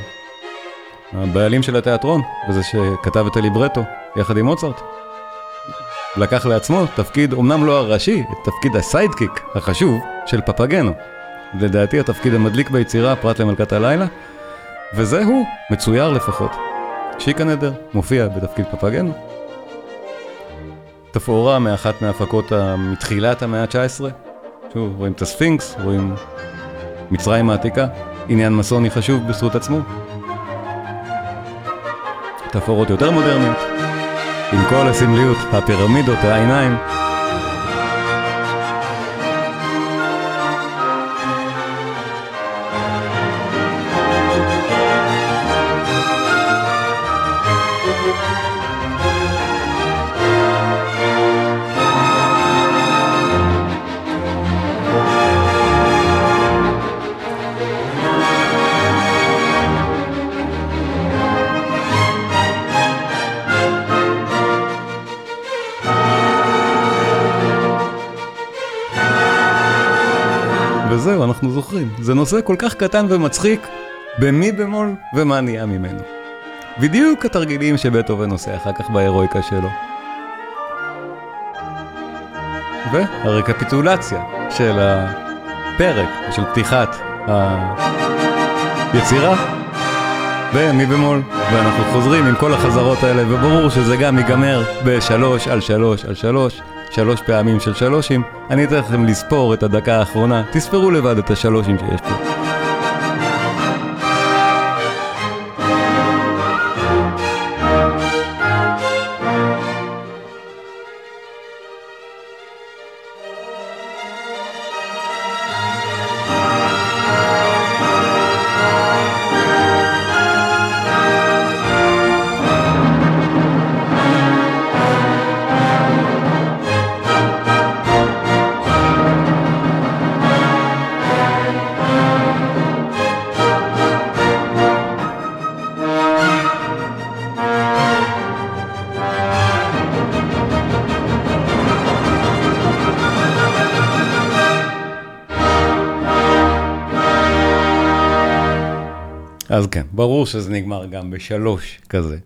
הבעלים 1.13 1.63
של 1.63 1.77
התיאטרון, 1.77 2.23
וזה 2.49 2.63
שכתב 2.63 3.27
את 3.27 3.37
הליברטו 3.37 3.83
יחד 4.17 4.37
עם 4.37 4.47
מוצרט. 4.47 4.81
לקח 6.17 6.47
לעצמו 6.47 6.87
תפקיד, 6.97 7.33
אמנם 7.33 7.67
לא 7.67 7.79
הראשי, 7.79 8.21
את 8.21 8.37
תפקיד 8.45 8.77
ה 8.77 8.83
sidekick 8.83 9.31
החשוב 9.55 10.01
של 10.27 10.41
פפגנו. 10.41 10.93
לדעתי 11.61 12.01
התפקיד 12.01 12.35
המדליק 12.35 12.71
ביצירה 12.71 13.17
פרט 13.17 13.41
למלכת 13.41 13.73
הלילה, 13.73 14.07
וזה 14.95 15.25
הוא, 15.25 15.47
מצויר 15.71 16.11
לפחות. 16.11 16.53
שיקנדר 17.19 17.73
מופיע 17.95 18.29
בתפקיד 18.29 18.67
פפגנו. 18.73 19.13
תפאורה 21.11 21.59
מאחת 21.59 22.03
מההפקות 22.03 22.53
מתחילת 22.79 23.43
המאה 23.43 23.63
ה-19. 23.63 24.30
שוב, 24.73 24.95
רואים 24.99 25.13
את 25.13 25.23
הספינקס, 25.23 25.77
רואים 25.85 26.15
מצרים 27.11 27.51
העתיקה, 27.51 27.87
עניין 28.29 28.57
מסוני 28.57 28.91
חשוב 28.91 29.29
בזכות 29.29 29.55
עצמו. 29.55 29.79
תפאורות 32.51 32.91
יותר 32.91 33.11
מודרניות, 33.11 33.57
עם 34.53 34.65
כל 34.69 34.89
הסמליות, 34.89 35.37
הפירמידות, 35.53 36.19
העיניים. 36.19 36.77
זה 72.01 72.15
נושא 72.15 72.41
כל 72.45 72.57
כך 72.59 72.75
קטן 72.75 73.07
ומצחיק, 73.09 73.69
במי 74.19 74.53
במול 74.53 74.95
ומה 75.15 75.41
נהיה 75.41 75.67
ממנו. 75.67 76.01
בדיוק 76.81 77.25
התרגילים 77.25 77.77
שבטהובן 77.77 78.31
עושה 78.31 78.57
אחר 78.57 78.73
כך 78.73 78.91
בהירואיקה 78.91 79.43
שלו. 79.43 79.69
והרקפיטולציה 82.93 84.23
של 84.51 84.79
הפרק, 84.79 86.09
של 86.31 86.43
פתיחת 86.45 86.97
היצירה, 88.93 89.37
ומי 90.55 90.87
במול, 90.87 91.23
ואנחנו 91.53 91.85
חוזרים 91.93 92.27
עם 92.27 92.35
כל 92.37 92.55
החזרות 92.55 93.03
האלה, 93.03 93.23
וברור 93.29 93.69
שזה 93.69 93.97
גם 93.97 94.19
ייגמר 94.19 94.63
בשלוש 94.85 95.49
על 95.49 95.61
שלוש 95.61 96.05
על 96.05 96.15
שלוש. 96.15 96.61
שלוש 96.91 97.23
פעמים 97.23 97.61
של 97.61 97.75
שלושים, 97.75 98.23
אני 98.51 98.65
אתן 98.65 98.77
לכם 98.77 99.05
לספור 99.05 99.55
את 99.55 99.63
הדקה 99.63 99.99
האחרונה, 99.99 100.43
תספרו 100.53 100.91
לבד 100.91 101.19
את 101.19 101.31
השלושים 101.31 101.79
שיש 101.79 102.01
פה. 102.01 102.60
אז 149.61 149.67
כן, 149.67 149.87
ברור 149.93 150.27
שזה 150.27 150.51
נגמר 150.51 150.87
גם 150.87 151.11
בשלוש 151.11 151.79
כזה. 151.89 152.17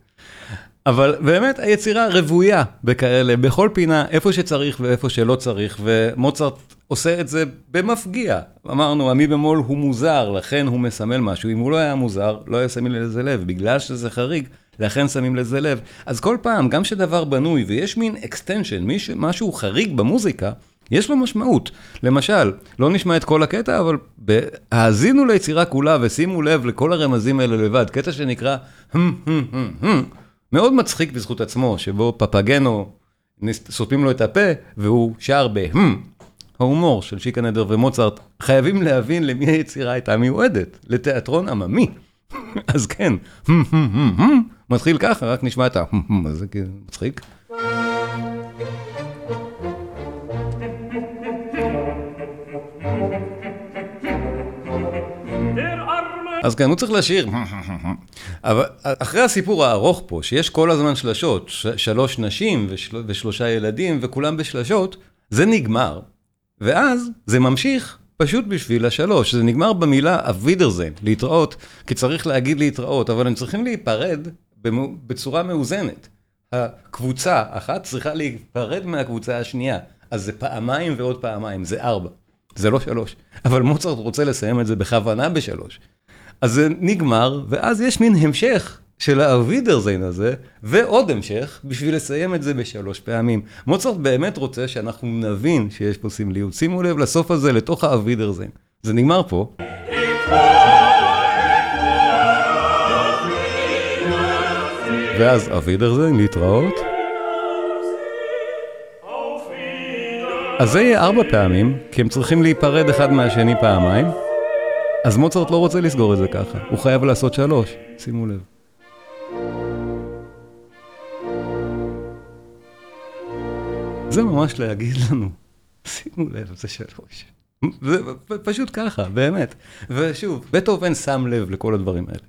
אבל 0.86 1.16
באמת 1.20 1.58
היצירה 1.58 2.08
רוויה 2.08 2.64
בכאלה, 2.84 3.36
בכל 3.36 3.68
פינה, 3.72 4.06
איפה 4.10 4.32
שצריך 4.32 4.76
ואיפה 4.80 5.08
שלא 5.08 5.36
צריך, 5.36 5.78
ומוצרט 5.82 6.54
עושה 6.88 7.20
את 7.20 7.28
זה 7.28 7.44
במפגיע. 7.70 8.40
אמרנו, 8.70 9.10
המי 9.10 9.26
במול 9.26 9.58
הוא 9.66 9.76
מוזר, 9.76 10.30
לכן 10.30 10.66
הוא 10.66 10.80
מסמל 10.80 11.16
משהו. 11.16 11.50
אם 11.50 11.58
הוא 11.58 11.70
לא 11.70 11.76
היה 11.76 11.94
מוזר, 11.94 12.38
לא 12.46 12.56
היה 12.56 12.68
שמים 12.68 12.92
לזה 12.92 13.22
לב, 13.22 13.44
בגלל 13.46 13.78
שזה 13.78 14.10
חריג, 14.10 14.48
לכן 14.78 15.08
שמים 15.08 15.36
לזה 15.36 15.60
לב. 15.60 15.80
אז 16.06 16.20
כל 16.20 16.36
פעם, 16.42 16.68
גם 16.68 16.84
שדבר 16.84 17.24
בנוי 17.24 17.64
ויש 17.64 17.96
מין 17.96 18.16
extension, 18.16 18.82
משהו 19.16 19.52
חריג 19.52 19.96
במוזיקה, 19.96 20.52
יש 20.90 21.10
לו 21.10 21.16
משמעות. 21.16 21.70
למשל, 22.02 22.52
לא 22.78 22.90
נשמע 22.90 23.16
את 23.16 23.24
כל 23.24 23.42
הקטע, 23.42 23.80
אבל 23.80 23.96
האזינו 24.72 25.24
ליצירה 25.24 25.64
כולה 25.64 25.98
ושימו 26.00 26.42
לב 26.42 26.66
לכל 26.66 26.92
הרמזים 26.92 27.40
האלה 27.40 27.56
לבד. 27.56 27.90
קטע 27.90 28.12
שנקרא, 28.12 28.56
מאוד 30.52 30.72
מצחיק 30.72 31.12
בזכות 31.12 31.40
עצמו, 31.40 31.78
שבו 31.78 32.14
פפגנו, 32.18 32.90
סותמים 33.70 34.04
לו 34.04 34.10
את 34.10 34.20
הפה, 34.20 34.50
והוא 34.76 35.14
שר 35.18 35.48
ב... 35.52 35.66
ההומור 36.60 37.02
של 37.02 37.18
שיקה 37.18 37.40
נדר 37.40 37.64
ומוצרט, 37.68 38.20
חייבים 38.42 38.82
להבין 38.82 39.26
למי 39.26 39.46
היצירה 39.46 39.92
הייתה 39.92 40.16
מיועדת, 40.16 40.78
לתיאטרון 40.88 41.48
עממי. 41.48 41.90
אז 42.74 42.86
כן, 42.86 43.12
מתחיל 44.70 44.98
ככה, 44.98 45.26
רק 45.26 45.44
נשמע 45.44 45.66
את 45.66 45.76
ה... 45.76 45.84
זה 46.32 46.46
כאילו 46.46 46.68
מצחיק. 46.88 47.20
אז 56.44 56.54
כן, 56.54 56.68
הוא 56.68 56.76
צריך 56.76 56.92
לשיר. 56.92 57.28
אבל 58.44 58.64
אחרי 58.82 59.20
הסיפור 59.20 59.64
הארוך 59.64 60.02
פה, 60.06 60.20
שיש 60.22 60.50
כל 60.50 60.70
הזמן 60.70 60.96
שלשות, 60.96 61.50
שלוש 61.76 62.18
נשים 62.18 62.66
ושלושה 63.06 63.48
ילדים, 63.48 63.98
וכולם 64.02 64.36
בשלשות, 64.36 64.96
זה 65.30 65.46
נגמר. 65.46 66.00
ואז 66.60 67.10
זה 67.26 67.40
ממשיך 67.40 67.98
פשוט 68.16 68.44
בשביל 68.48 68.86
השלוש. 68.86 69.34
זה 69.34 69.42
נגמר 69.42 69.72
במילה 69.72 70.18
אבידרזן, 70.22 70.92
להתראות, 71.02 71.56
כי 71.86 71.94
צריך 71.94 72.26
להגיד 72.26 72.58
להתראות, 72.58 73.10
אבל 73.10 73.26
הם 73.26 73.34
צריכים 73.34 73.64
להיפרד 73.64 74.28
בצורה 75.06 75.42
מאוזנת. 75.42 76.08
הקבוצה 76.52 77.42
אחת 77.50 77.82
צריכה 77.82 78.14
להיפרד 78.14 78.86
מהקבוצה 78.86 79.38
השנייה. 79.38 79.78
אז 80.10 80.24
זה 80.24 80.32
פעמיים 80.32 80.94
ועוד 80.96 81.20
פעמיים, 81.20 81.64
זה 81.64 81.82
ארבע. 81.82 82.08
זה 82.56 82.70
לא 82.70 82.80
שלוש. 82.80 83.16
אבל 83.44 83.62
מוצרט 83.62 83.98
רוצה 83.98 84.24
לסיים 84.24 84.60
את 84.60 84.66
זה 84.66 84.76
בכוונה 84.76 85.28
בשלוש. 85.28 85.80
אז 86.40 86.52
זה 86.52 86.68
נגמר, 86.80 87.44
ואז 87.48 87.80
יש 87.80 88.00
מין 88.00 88.14
המשך 88.16 88.78
של 88.98 89.20
האבידרזיין 89.20 90.02
הזה, 90.02 90.34
ועוד 90.62 91.10
המשך, 91.10 91.60
בשביל 91.64 91.94
לסיים 91.94 92.34
את 92.34 92.42
זה 92.42 92.54
בשלוש 92.54 93.00
פעמים. 93.00 93.42
מוצרט 93.66 93.96
באמת 93.96 94.36
רוצה 94.36 94.68
שאנחנו 94.68 95.08
נבין 95.08 95.70
שיש 95.70 95.98
פה 95.98 96.10
סמליות. 96.10 96.54
שימו 96.54 96.82
לב 96.82 96.98
לסוף 96.98 97.30
הזה, 97.30 97.52
לתוך 97.52 97.84
האבידרזיין. 97.84 98.50
זה 98.82 98.92
נגמר 98.92 99.22
פה. 99.28 99.52
ואז 105.18 105.48
אבידרזיין, 105.56 106.16
להתראות. 106.16 106.74
אז 110.58 110.70
זה 110.70 110.82
יהיה 110.82 111.02
ארבע 111.02 111.22
פעמים, 111.30 111.78
כי 111.92 112.00
הם 112.00 112.08
צריכים 112.08 112.42
להיפרד 112.42 112.88
אחד 112.88 113.12
מהשני 113.12 113.54
פעמיים. 113.60 114.23
אז 115.04 115.16
מוצרט 115.16 115.50
לא 115.50 115.56
רוצה 115.56 115.80
לסגור 115.80 116.12
את 116.12 116.18
זה 116.18 116.28
ככה, 116.28 116.58
הוא 116.70 116.78
חייב 116.78 117.04
לעשות 117.04 117.34
שלוש, 117.34 117.74
שימו 117.98 118.26
לב. 118.26 118.40
זה 124.10 124.22
ממש 124.22 124.58
להגיד 124.58 124.96
לנו, 124.96 125.28
שימו 125.86 126.28
לב, 126.28 126.54
זה 126.56 126.68
שלוש. 126.68 127.24
זה 127.82 127.98
פשוט 128.44 128.70
ככה, 128.72 129.04
באמת. 129.04 129.54
ושוב, 129.90 130.46
בטהובן 130.50 130.94
שם 130.94 131.26
לב 131.26 131.50
לכל 131.50 131.74
הדברים 131.74 132.06
האלה. 132.08 132.26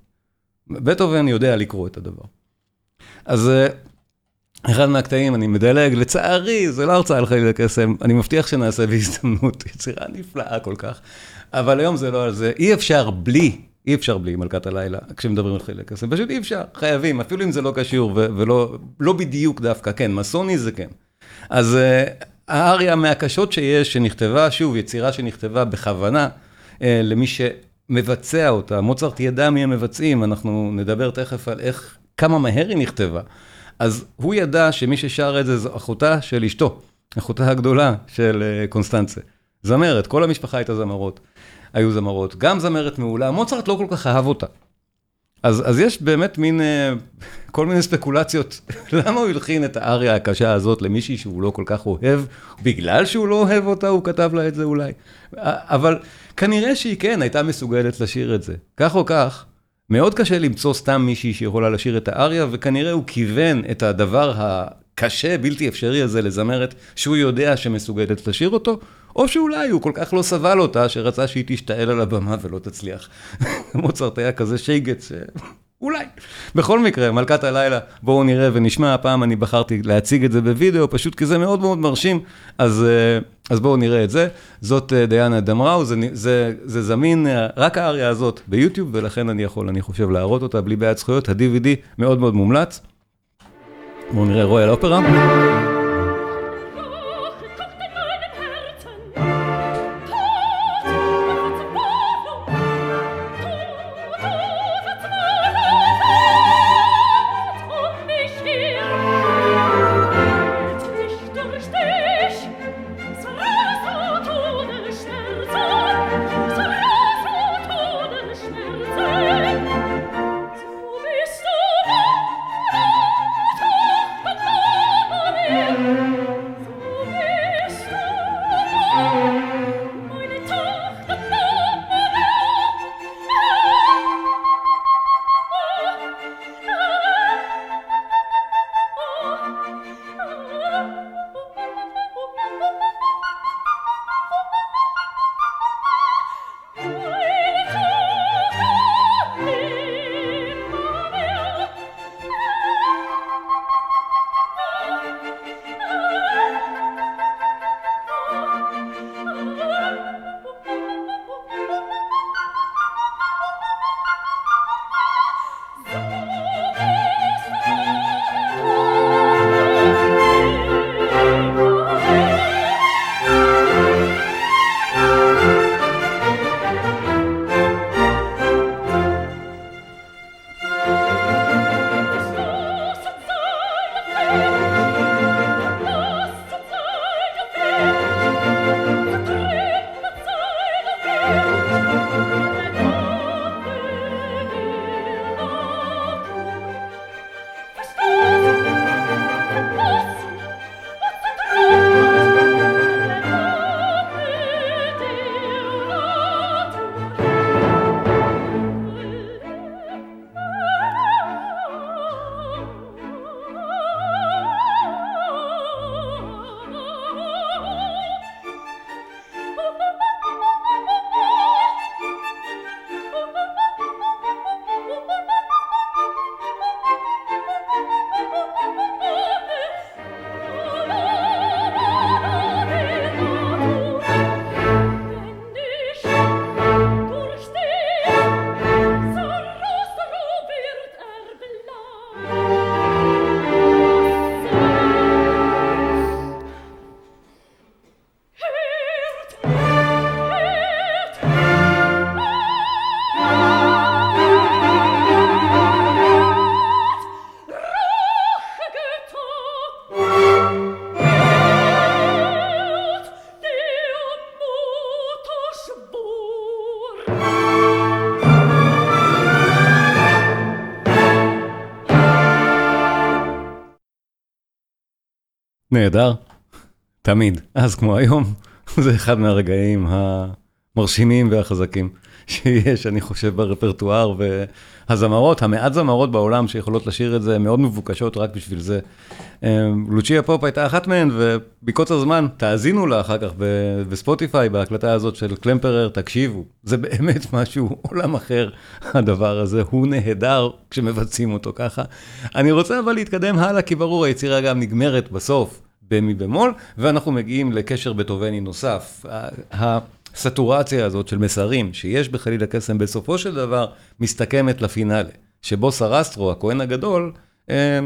בטהובן 0.68 1.28
יודע 1.28 1.56
לקרוא 1.56 1.88
את 1.88 1.98
הדבר. 1.98 2.24
אז 3.26 3.50
אה, 3.50 3.68
אחד 4.72 4.86
מהקטעים, 4.86 5.36
אני 5.36 5.48
מדלג, 5.48 5.94
לצערי, 5.94 6.72
זה 6.72 6.86
לא 6.86 6.92
הרצאה 6.92 7.18
על 7.18 7.26
חליל 7.26 7.48
הקסם, 7.48 7.96
אני 8.02 8.14
מבטיח 8.14 8.48
שנעשה 8.48 8.88
בהזדמנות, 8.88 9.66
יצירה 9.66 10.06
נפלאה 10.14 10.60
כל 10.60 10.76
כך, 10.78 11.02
אבל 11.54 11.80
היום 11.80 11.98
זה 11.98 12.12
לא 12.12 12.24
על 12.24 12.32
זה, 12.32 12.52
אי 12.60 12.74
אפשר 12.74 13.10
בלי, 13.10 13.58
אי 13.88 13.96
אפשר 13.96 14.18
בלי 14.18 14.36
מלכת 14.36 14.68
הלילה, 14.68 14.98
כשמדברים 15.18 15.54
על 15.54 15.60
חליל 15.60 15.80
הקסם, 15.80 16.10
פשוט 16.10 16.30
אי 16.30 16.38
אפשר, 16.38 16.62
חייבים, 16.74 17.22
אפילו 17.22 17.44
אם 17.44 17.52
זה 17.52 17.62
לא 17.62 17.72
קשור 17.76 18.12
ולא 18.16 18.78
לא 19.00 19.14
בדיוק 19.14 19.62
דווקא, 19.62 19.92
כן, 19.92 20.14
מסוני 20.14 20.58
זה 20.58 20.72
כן. 20.72 20.88
אז 21.50 21.78
uh, 21.78 22.26
האריה 22.48 22.96
מהקשות 22.96 23.52
שיש, 23.52 23.94
שנכתבה, 23.94 24.52
שוב, 24.52 24.76
יצירה 24.76 25.14
שנכתבה 25.14 25.66
בכוונה, 25.66 26.30
uh, 26.74 26.82
למי 27.04 27.26
שמבצע 27.28 28.50
אותה, 28.50 28.82
מוצרט 28.82 29.20
ידע 29.20 29.50
מי 29.50 29.64
המבצעים, 29.64 30.24
אנחנו 30.24 30.72
נדבר 30.74 31.12
תכף 31.12 31.48
על 31.48 31.60
איך, 31.60 31.98
כמה 32.18 32.40
מהר 32.40 32.68
היא 32.68 32.78
נכתבה. 32.78 33.22
אז 33.80 34.06
הוא 34.16 34.36
ידע 34.36 34.72
שמי 34.72 34.98
ששר 34.98 35.40
את 35.40 35.46
זה 35.46 35.58
זו 35.58 35.76
אחותה 35.76 36.22
של 36.22 36.44
אשתו, 36.44 36.82
אחותה 37.18 37.50
הגדולה 37.50 37.96
של 38.08 38.44
uh, 38.44 38.68
קונסטנצה. 38.72 39.22
זמרת, 39.64 40.08
כל 40.08 40.24
המשפחה 40.24 40.58
הייתה 40.58 40.76
זמרות, 40.76 41.20
היו 41.76 41.92
זמרות. 41.92 42.36
גם 42.36 42.60
זמרת 42.60 43.00
מעולה, 43.00 43.32
מוצרט 43.32 43.68
לא 43.68 43.76
כל 43.78 43.88
כך 43.90 44.08
אהב 44.08 44.26
אותה. 44.26 44.46
אז, 45.44 45.70
אז 45.70 45.80
יש 45.80 46.02
באמת 46.02 46.38
מין, 46.38 46.60
uh, 46.60 47.24
כל 47.52 47.66
מיני 47.66 47.82
ספקולציות, 47.82 48.62
למה 48.94 49.20
הוא 49.20 49.30
הלחין 49.30 49.66
את 49.66 49.78
האריה 49.78 50.16
הקשה 50.16 50.54
הזאת 50.54 50.82
למישהי 50.82 51.18
שהוא 51.18 51.42
לא 51.42 51.50
כל 51.50 51.64
כך 51.66 51.86
אוהב, 51.86 52.20
בגלל 52.64 53.06
שהוא 53.06 53.28
לא 53.28 53.42
אוהב 53.42 53.68
אותה, 53.68 53.88
הוא 53.88 54.04
כתב 54.04 54.32
לה 54.34 54.48
את 54.48 54.56
זה 54.56 54.64
אולי. 54.64 54.92
אבל 55.38 56.00
כנראה 56.38 56.76
שהיא 56.76 56.98
כן 57.00 57.22
הייתה 57.22 57.44
מסוגלת 57.44 58.00
לשיר 58.00 58.36
את 58.36 58.44
זה. 58.44 58.54
כך 58.78 58.96
או 58.96 59.06
כך, 59.06 59.46
מאוד 59.90 60.14
קשה 60.14 60.40
למצוא 60.40 60.74
סתם 60.74 61.02
מישהי 61.02 61.34
שיכולה 61.34 61.70
לשיר 61.70 61.98
את 61.98 62.08
האריה, 62.08 62.46
וכנראה 62.52 62.92
הוא 62.92 63.04
כיוון 63.08 63.62
את 63.72 63.84
הדבר 63.84 64.34
הקשה, 64.98 65.38
בלתי 65.38 65.68
אפשרי 65.68 66.02
הזה 66.02 66.22
לזמרת, 66.22 66.76
שהוא 66.96 67.16
יודע 67.16 67.58
שמסוגלת 67.58 68.28
לשיר 68.28 68.50
אותו, 68.50 68.80
או 69.16 69.28
שאולי 69.28 69.70
הוא 69.70 69.82
כל 69.82 69.92
כך 69.96 70.14
לא 70.14 70.22
סבל 70.22 70.60
אותה, 70.60 70.90
שרצה 70.90 71.28
שהיא 71.28 71.44
תשתעל 71.48 71.90
על 71.90 72.02
הבמה 72.02 72.36
ולא 72.42 72.60
תצליח. 72.60 73.10
מוצרט 73.74 74.18
היה 74.18 74.32
כזה 74.32 74.58
שייגץ. 74.58 75.12
אולי. 75.82 76.06
בכל 76.56 76.80
מקרה, 76.80 77.12
מלכת 77.12 77.44
הלילה, 77.44 77.80
בואו 78.04 78.24
נראה 78.24 78.50
ונשמע, 78.54 78.94
הפעם 78.94 79.24
אני 79.24 79.36
בחרתי 79.36 79.82
להציג 79.82 80.26
את 80.26 80.32
זה 80.32 80.42
בווידאו, 80.42 80.90
פשוט 80.90 81.16
כי 81.16 81.26
זה 81.26 81.38
מאוד 81.38 81.60
מאוד 81.60 81.78
מרשים, 81.78 82.20
אז, 82.58 82.86
אז 83.50 83.60
בואו 83.60 83.78
נראה 83.78 84.04
את 84.04 84.10
זה. 84.10 84.28
זאת 84.62 84.94
דיאנה 84.94 85.40
דמראו, 85.40 85.86
זה, 85.86 85.96
זה, 86.14 86.54
זה 86.64 86.82
זמין, 86.82 87.28
רק 87.58 87.78
האריה 87.78 88.10
הזאת 88.10 88.40
ביוטיוב, 88.48 88.90
ולכן 88.92 89.30
אני 89.30 89.44
יכול, 89.44 89.70
אני 89.70 89.82
חושב, 89.82 90.10
להראות 90.10 90.42
אותה 90.42 90.62
בלי 90.62 90.76
בעיית 90.76 90.98
זכויות. 90.98 91.30
ה-DVD 91.30 91.68
מאוד 91.98 92.20
מאוד 92.20 92.34
מומלץ. 92.34 92.82
בואו 94.12 94.26
נראה 94.26 94.44
רויאל 94.44 94.70
אופרה. 94.70 95.00
נהדר, 275.76 276.14
תמיד, 277.02 277.42
אז 277.56 277.76
כמו 277.76 277.98
היום, 277.98 278.34
זה 278.84 278.96
אחד 278.96 279.20
מהרגעים 279.20 279.88
המרשימים 279.90 281.32
והחזקים 281.32 281.90
שיש, 282.28 282.88
אני 282.88 283.02
חושב, 283.02 283.36
ברפרטואר, 283.36 284.16
והזמרות, 284.90 285.42
המעט 285.42 285.74
זמרות 285.74 286.12
בעולם 286.12 286.48
שיכולות 286.48 286.88
לשיר 286.88 287.16
את 287.16 287.22
זה, 287.22 287.40
מאוד 287.40 287.60
מבוקשות 287.60 288.18
רק 288.18 288.36
בשביל 288.36 288.60
זה. 288.60 288.80
אמ, 289.44 289.86
לוצ'יה 289.90 290.22
פופ 290.22 290.44
הייתה 290.44 290.66
אחת 290.66 290.88
מהן, 290.88 291.12
ובקוצר 291.14 292.00
זמן, 292.00 292.28
תאזינו 292.38 292.88
לה 292.88 293.02
אחר 293.02 293.18
כך 293.18 293.34
בספוטיפיי, 293.90 294.50
בהקלטה 294.50 294.94
הזאת 294.94 295.16
של 295.16 295.36
קלמפרר, 295.36 295.90
תקשיבו, 295.90 296.44
זה 296.64 296.78
באמת 296.78 297.26
משהו, 297.34 297.78
עולם 297.82 298.16
אחר, 298.16 298.50
הדבר 298.82 299.40
הזה, 299.40 299.64
הוא 299.70 299.88
נהדר 299.88 300.50
כשמבצעים 300.70 301.34
אותו 301.34 301.52
ככה. 301.56 301.84
אני 302.36 302.52
רוצה 302.52 302.80
אבל 302.80 302.94
להתקדם 302.94 303.40
הלאה, 303.40 303.62
כי 303.62 303.76
ברור, 303.76 304.06
היצירה 304.06 304.42
גם 304.42 304.60
נגמרת 304.60 305.12
בסוף. 305.12 305.65
במי 305.92 306.14
במול, 306.14 306.54
ואנחנו 306.78 307.12
מגיעים 307.12 307.52
לקשר 307.52 307.94
בטובני 307.94 308.42
נוסף. 308.42 309.06
הסטורציה 309.52 310.86
הזאת 310.86 311.08
של 311.08 311.18
מסרים 311.18 311.74
שיש 311.74 312.10
בחליל 312.10 312.44
הקסם 312.44 312.78
בסופו 312.78 313.18
של 313.18 313.36
דבר 313.36 313.68
מסתכמת 314.00 314.62
לפינאלה, 314.62 315.10
שבו 315.42 315.72
סרסטרו, 315.72 316.32
הכהן 316.32 316.62
הגדול, 316.62 317.12
אה, 317.50 317.80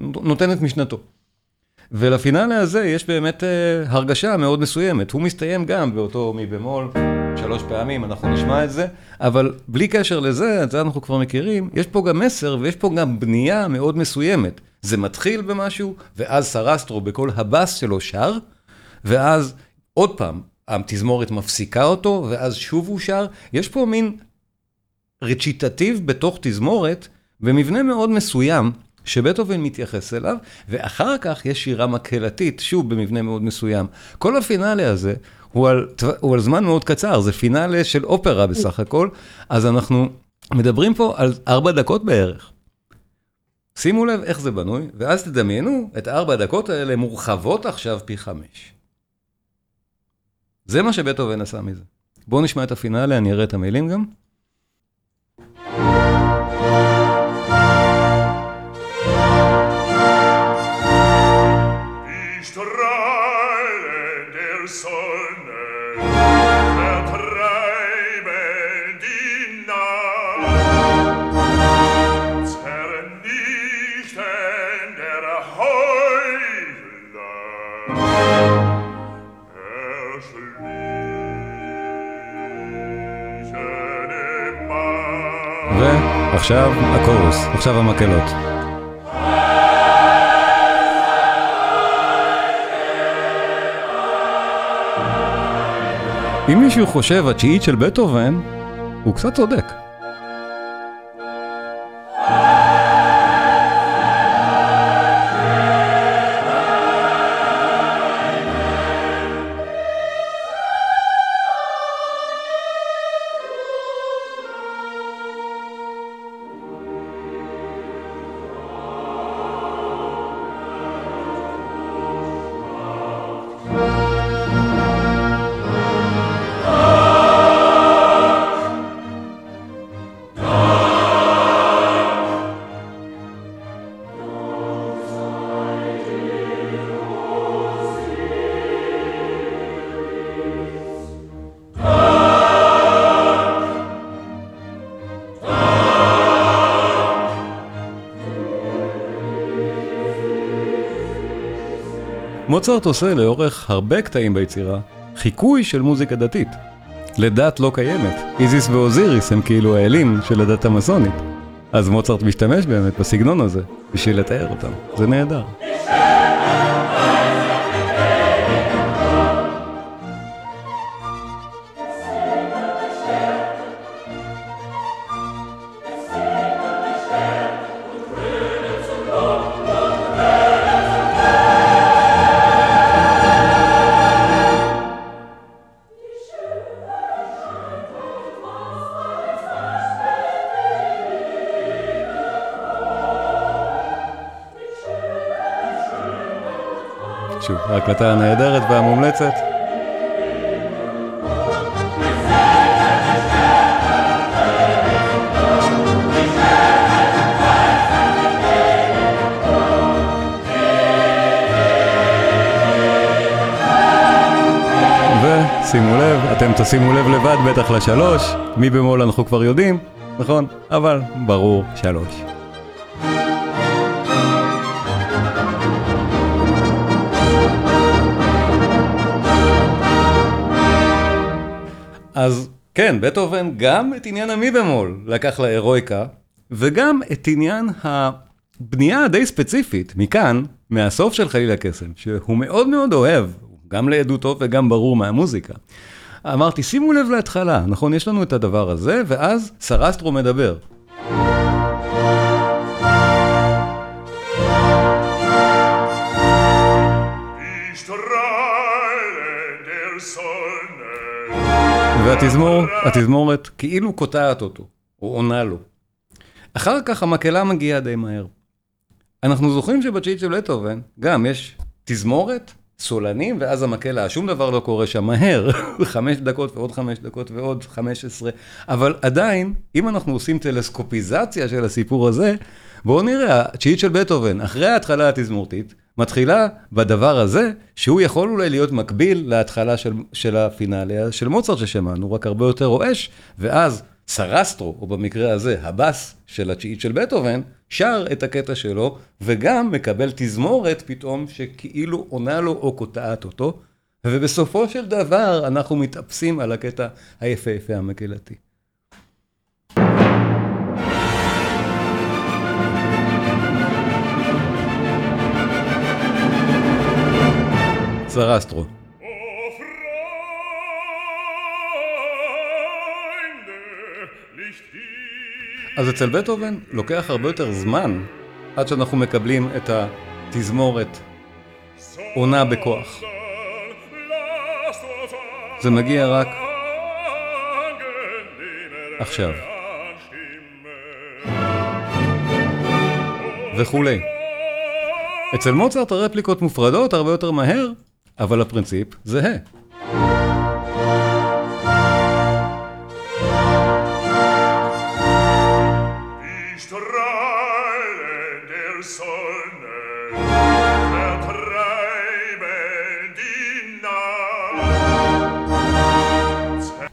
נותן 0.00 0.52
את 0.52 0.60
משנתו. 0.60 1.00
ולפינאלה 1.92 2.58
הזה 2.58 2.84
יש 2.84 3.06
באמת 3.06 3.44
אה, 3.44 3.48
הרגשה 3.86 4.36
מאוד 4.36 4.60
מסוימת. 4.60 5.10
הוא 5.10 5.22
מסתיים 5.22 5.64
גם 5.64 5.94
באותו 5.94 6.32
מי 6.32 6.46
במול, 6.46 6.90
שלוש 7.36 7.62
פעמים, 7.68 8.04
אנחנו 8.04 8.28
נשמע 8.28 8.64
את 8.64 8.70
זה, 8.70 8.86
אבל 9.20 9.52
בלי 9.68 9.88
קשר 9.88 10.20
לזה, 10.20 10.60
את 10.64 10.70
זה 10.70 10.80
אנחנו 10.80 11.02
כבר 11.02 11.18
מכירים, 11.18 11.70
יש 11.74 11.86
פה 11.86 12.04
גם 12.06 12.18
מסר 12.18 12.56
ויש 12.60 12.76
פה 12.76 12.90
גם 12.96 13.20
בנייה 13.20 13.68
מאוד 13.68 13.96
מסוימת. 13.98 14.60
זה 14.86 14.96
מתחיל 14.96 15.40
במשהו, 15.40 15.96
ואז 16.16 16.46
סרסטרו 16.46 17.00
בכל 17.00 17.30
הבאס 17.36 17.74
שלו 17.74 18.00
שר, 18.00 18.32
ואז 19.04 19.54
עוד 19.94 20.18
פעם, 20.18 20.40
התזמורת 20.68 21.30
מפסיקה 21.30 21.84
אותו, 21.84 22.26
ואז 22.30 22.54
שוב 22.54 22.88
הוא 22.88 22.98
שר. 22.98 23.26
יש 23.52 23.68
פה 23.68 23.86
מין 23.86 24.16
רציטטיב 25.22 26.06
בתוך 26.06 26.38
תזמורת, 26.42 27.08
במבנה 27.40 27.82
מאוד 27.82 28.10
מסוים, 28.10 28.72
שבטהובן 29.04 29.60
מתייחס 29.60 30.14
אליו, 30.14 30.36
ואחר 30.68 31.18
כך 31.20 31.46
יש 31.46 31.64
שירה 31.64 31.86
מקהלתית, 31.86 32.60
שוב 32.60 32.94
במבנה 32.94 33.22
מאוד 33.22 33.42
מסוים. 33.42 33.86
כל 34.18 34.36
הפינאלה 34.36 34.90
הזה 34.90 35.14
הוא 35.52 35.68
על, 35.68 35.88
הוא 36.20 36.34
על 36.34 36.40
זמן 36.40 36.64
מאוד 36.64 36.84
קצר, 36.84 37.20
זה 37.20 37.32
פינאלה 37.32 37.84
של 37.84 38.04
אופרה 38.04 38.46
בסך 38.46 38.80
הכל, 38.80 39.08
אז 39.48 39.66
אנחנו 39.66 40.08
מדברים 40.54 40.94
פה 40.94 41.14
על 41.16 41.32
ארבע 41.48 41.72
דקות 41.72 42.04
בערך. 42.04 42.50
שימו 43.76 44.06
לב 44.06 44.22
איך 44.22 44.40
זה 44.40 44.50
בנוי, 44.50 44.88
ואז 44.94 45.24
תדמיינו 45.24 45.90
את 45.98 46.06
הארבע 46.06 46.32
הדקות 46.32 46.68
האלה 46.68 46.96
מורחבות 46.96 47.66
עכשיו 47.66 48.00
פי 48.04 48.16
חמש. 48.16 48.72
זה 50.64 50.82
מה 50.82 50.92
שבטהובן 50.92 51.40
עשה 51.40 51.60
מזה. 51.60 51.82
בואו 52.28 52.42
נשמע 52.42 52.64
את 52.64 52.72
הפינאלה, 52.72 53.18
אני 53.18 53.32
אראה 53.32 53.44
את 53.44 53.54
המילים 53.54 53.88
גם. 53.88 54.04
ועכשיו 86.36 86.72
הקורוס, 86.72 87.36
עכשיו 87.54 87.78
המקהלות. 87.78 88.30
אם 96.52 96.60
מישהו 96.60 96.86
חושב 96.86 97.28
התשיעית 97.28 97.62
של 97.62 97.74
בטהובן, 97.74 98.40
הוא 99.04 99.14
קצת 99.14 99.34
צודק. 99.34 99.64
מוצרט 152.66 152.86
עושה 152.86 153.14
לאורך 153.14 153.70
הרבה 153.70 154.02
קטעים 154.02 154.34
ביצירה 154.34 154.78
חיקוי 155.16 155.64
של 155.64 155.82
מוזיקה 155.82 156.16
דתית. 156.16 156.48
לדת 157.18 157.60
לא 157.60 157.70
קיימת, 157.74 158.14
איזיס 158.40 158.68
ואוזיריס 158.68 159.32
הם 159.32 159.42
כאילו 159.42 159.76
האלים 159.76 160.18
של 160.28 160.40
הדת 160.40 160.64
המסונית. 160.64 161.14
אז 161.72 161.88
מוצרט 161.88 162.22
משתמש 162.22 162.66
באמת 162.66 163.00
בסגנון 163.00 163.40
הזה 163.40 163.60
בשביל 163.94 164.20
לתאר 164.20 164.48
אותם, 164.50 164.70
זה 164.96 165.06
נהדר. 165.06 165.42
שוב, 197.46 197.56
ההקלטה 197.68 198.12
הנהדרת 198.12 198.62
והמומלצת. 198.70 199.32
ושימו 215.22 215.96
לב, 215.96 216.20
אתם 216.36 216.52
תשימו 216.56 216.92
לב 216.92 217.08
לבד 217.08 217.36
בטח 217.46 217.70
לשלוש, 217.70 218.34
מי 218.56 218.70
במול 218.70 219.02
אנחנו 219.02 219.26
כבר 219.26 219.44
יודעים, 219.44 219.78
נכון? 220.18 220.46
אבל 220.70 221.00
ברור 221.26 221.64
שלוש. 221.74 222.25
אז 232.26 232.48
כן, 232.74 232.96
בטהובן 233.00 233.50
גם 233.56 233.94
את 233.94 234.06
עניין 234.06 234.30
המי 234.30 234.50
במול 234.50 235.00
לקח 235.06 235.40
להירואיקה, 235.40 236.06
וגם 236.50 237.00
את 237.12 237.28
עניין 237.28 237.68
הבנייה 237.82 239.04
הדי 239.04 239.26
ספציפית, 239.26 239.92
מכאן, 239.96 240.42
מהסוף 240.70 241.12
של 241.12 241.28
חליל 241.28 241.50
הקסם, 241.50 241.90
שהוא 241.96 242.36
מאוד 242.36 242.68
מאוד 242.68 242.92
אוהב, 242.92 243.26
גם 243.68 243.88
לעדותו 243.88 244.36
וגם 244.40 244.68
ברור 244.68 244.96
מהמוזיקה. 244.96 245.54
אמרתי, 246.26 246.62
שימו 246.62 246.92
לב 246.92 247.06
להתחלה, 247.10 247.64
נכון? 247.66 247.94
יש 247.94 248.08
לנו 248.08 248.22
את 248.22 248.32
הדבר 248.32 248.70
הזה, 248.70 249.02
ואז 249.06 249.52
סרסטרו 249.60 250.12
מדבר. 250.12 250.56
התזמור, 262.16 262.64
התזמורת 262.84 263.48
כאילו 263.58 263.92
קוטעת 263.92 264.42
אותו, 264.42 264.66
או 265.02 265.14
עונה 265.16 265.44
לו. 265.44 265.58
אחר 266.54 266.78
כך 266.84 267.02
המקהלה 267.02 267.44
מגיעה 267.44 267.80
די 267.80 267.96
מהר. 267.96 268.26
אנחנו 269.22 269.52
זוכרים 269.52 269.82
שבתשיעית 269.82 270.20
של 270.20 270.36
בטהובן, 270.36 270.80
גם 271.00 271.26
יש 271.26 271.56
תזמורת, 271.84 272.52
סולנים, 272.78 273.36
ואז 273.40 273.62
המקהלה, 273.62 274.08
שום 274.08 274.26
דבר 274.26 274.50
לא 274.50 274.60
קורה 274.60 274.86
שם 274.86 275.04
מהר, 275.04 275.50
חמש 275.84 276.16
דקות 276.16 276.56
ועוד 276.56 276.72
חמש 276.72 276.98
דקות 276.98 277.30
ועוד 277.30 277.64
חמש 277.64 278.04
עשרה, 278.04 278.30
אבל 278.68 278.94
עדיין, 279.02 279.54
אם 279.74 279.88
אנחנו 279.88 280.12
עושים 280.12 280.38
טלסקופיזציה 280.38 281.48
של 281.48 281.64
הסיפור 281.64 282.08
הזה, 282.08 282.34
בואו 282.84 283.02
נראה, 283.02 283.40
התשיעית 283.40 283.78
של 283.78 283.88
בטהובן, 283.88 284.40
אחרי 284.40 284.66
ההתחלה 284.66 285.08
התזמורתית, 285.08 285.74
מתחילה 285.98 286.48
בדבר 286.72 287.18
הזה, 287.18 287.52
שהוא 287.76 288.00
יכול 288.00 288.28
אולי 288.28 288.50
להיות 288.50 288.72
מקביל 288.72 289.24
להתחלה 289.28 289.76
של, 289.76 289.92
של 290.12 290.36
הפינאליה 290.36 291.12
של 291.12 291.28
מוצרט 291.28 291.58
ששמענו, 291.58 292.12
רק 292.12 292.26
הרבה 292.26 292.46
יותר 292.46 292.64
רועש, 292.64 293.10
ואז 293.38 293.82
סרסטרו, 294.08 294.76
או 294.80 294.86
במקרה 294.86 295.32
הזה, 295.32 295.56
הבאס 295.62 296.14
של 296.26 296.50
התשיעית 296.50 296.80
של 296.80 296.92
בטהובן, 296.92 297.40
שר 297.68 298.04
את 298.12 298.22
הקטע 298.22 298.54
שלו, 298.54 298.98
וגם 299.20 299.70
מקבל 299.72 300.12
תזמורת 300.16 300.82
פתאום 300.86 301.26
שכאילו 301.28 302.06
עונה 302.08 302.40
לו 302.40 302.52
או 302.52 302.76
קוטעת 302.76 303.24
אותו, 303.24 303.60
ובסופו 304.06 304.68
של 304.68 304.86
דבר 304.86 305.46
אנחנו 305.46 305.76
מתאפסים 305.76 306.40
על 306.40 306.52
הקטע 306.52 306.88
היפהפה 307.20 307.74
המקהלתי. 307.74 308.45
סרסטרו. 318.16 318.64
אז 325.78 325.90
אצל 325.90 326.08
בטהובן 326.08 326.54
לוקח 326.72 327.04
הרבה 327.08 327.28
יותר 327.28 327.52
זמן 327.52 328.04
עד 328.56 328.68
שאנחנו 328.68 328.96
מקבלים 328.96 329.48
את 329.56 329.70
התזמורת 329.70 330.98
עונה 332.14 332.44
בכוח. 332.44 333.00
זה 335.60 335.70
מגיע 335.70 336.06
רק 336.06 336.28
עכשיו. 338.98 339.30
וכולי. 343.58 344.00
אצל 345.34 345.52
מוצרט 345.52 345.92
הרפליקות 345.92 346.42
מופרדות 346.42 346.92
הרבה 346.92 347.10
יותר 347.10 347.30
מהר, 347.30 347.68
אבל 348.18 348.40
הפרינציפ 348.40 348.88
זהה. 349.04 349.36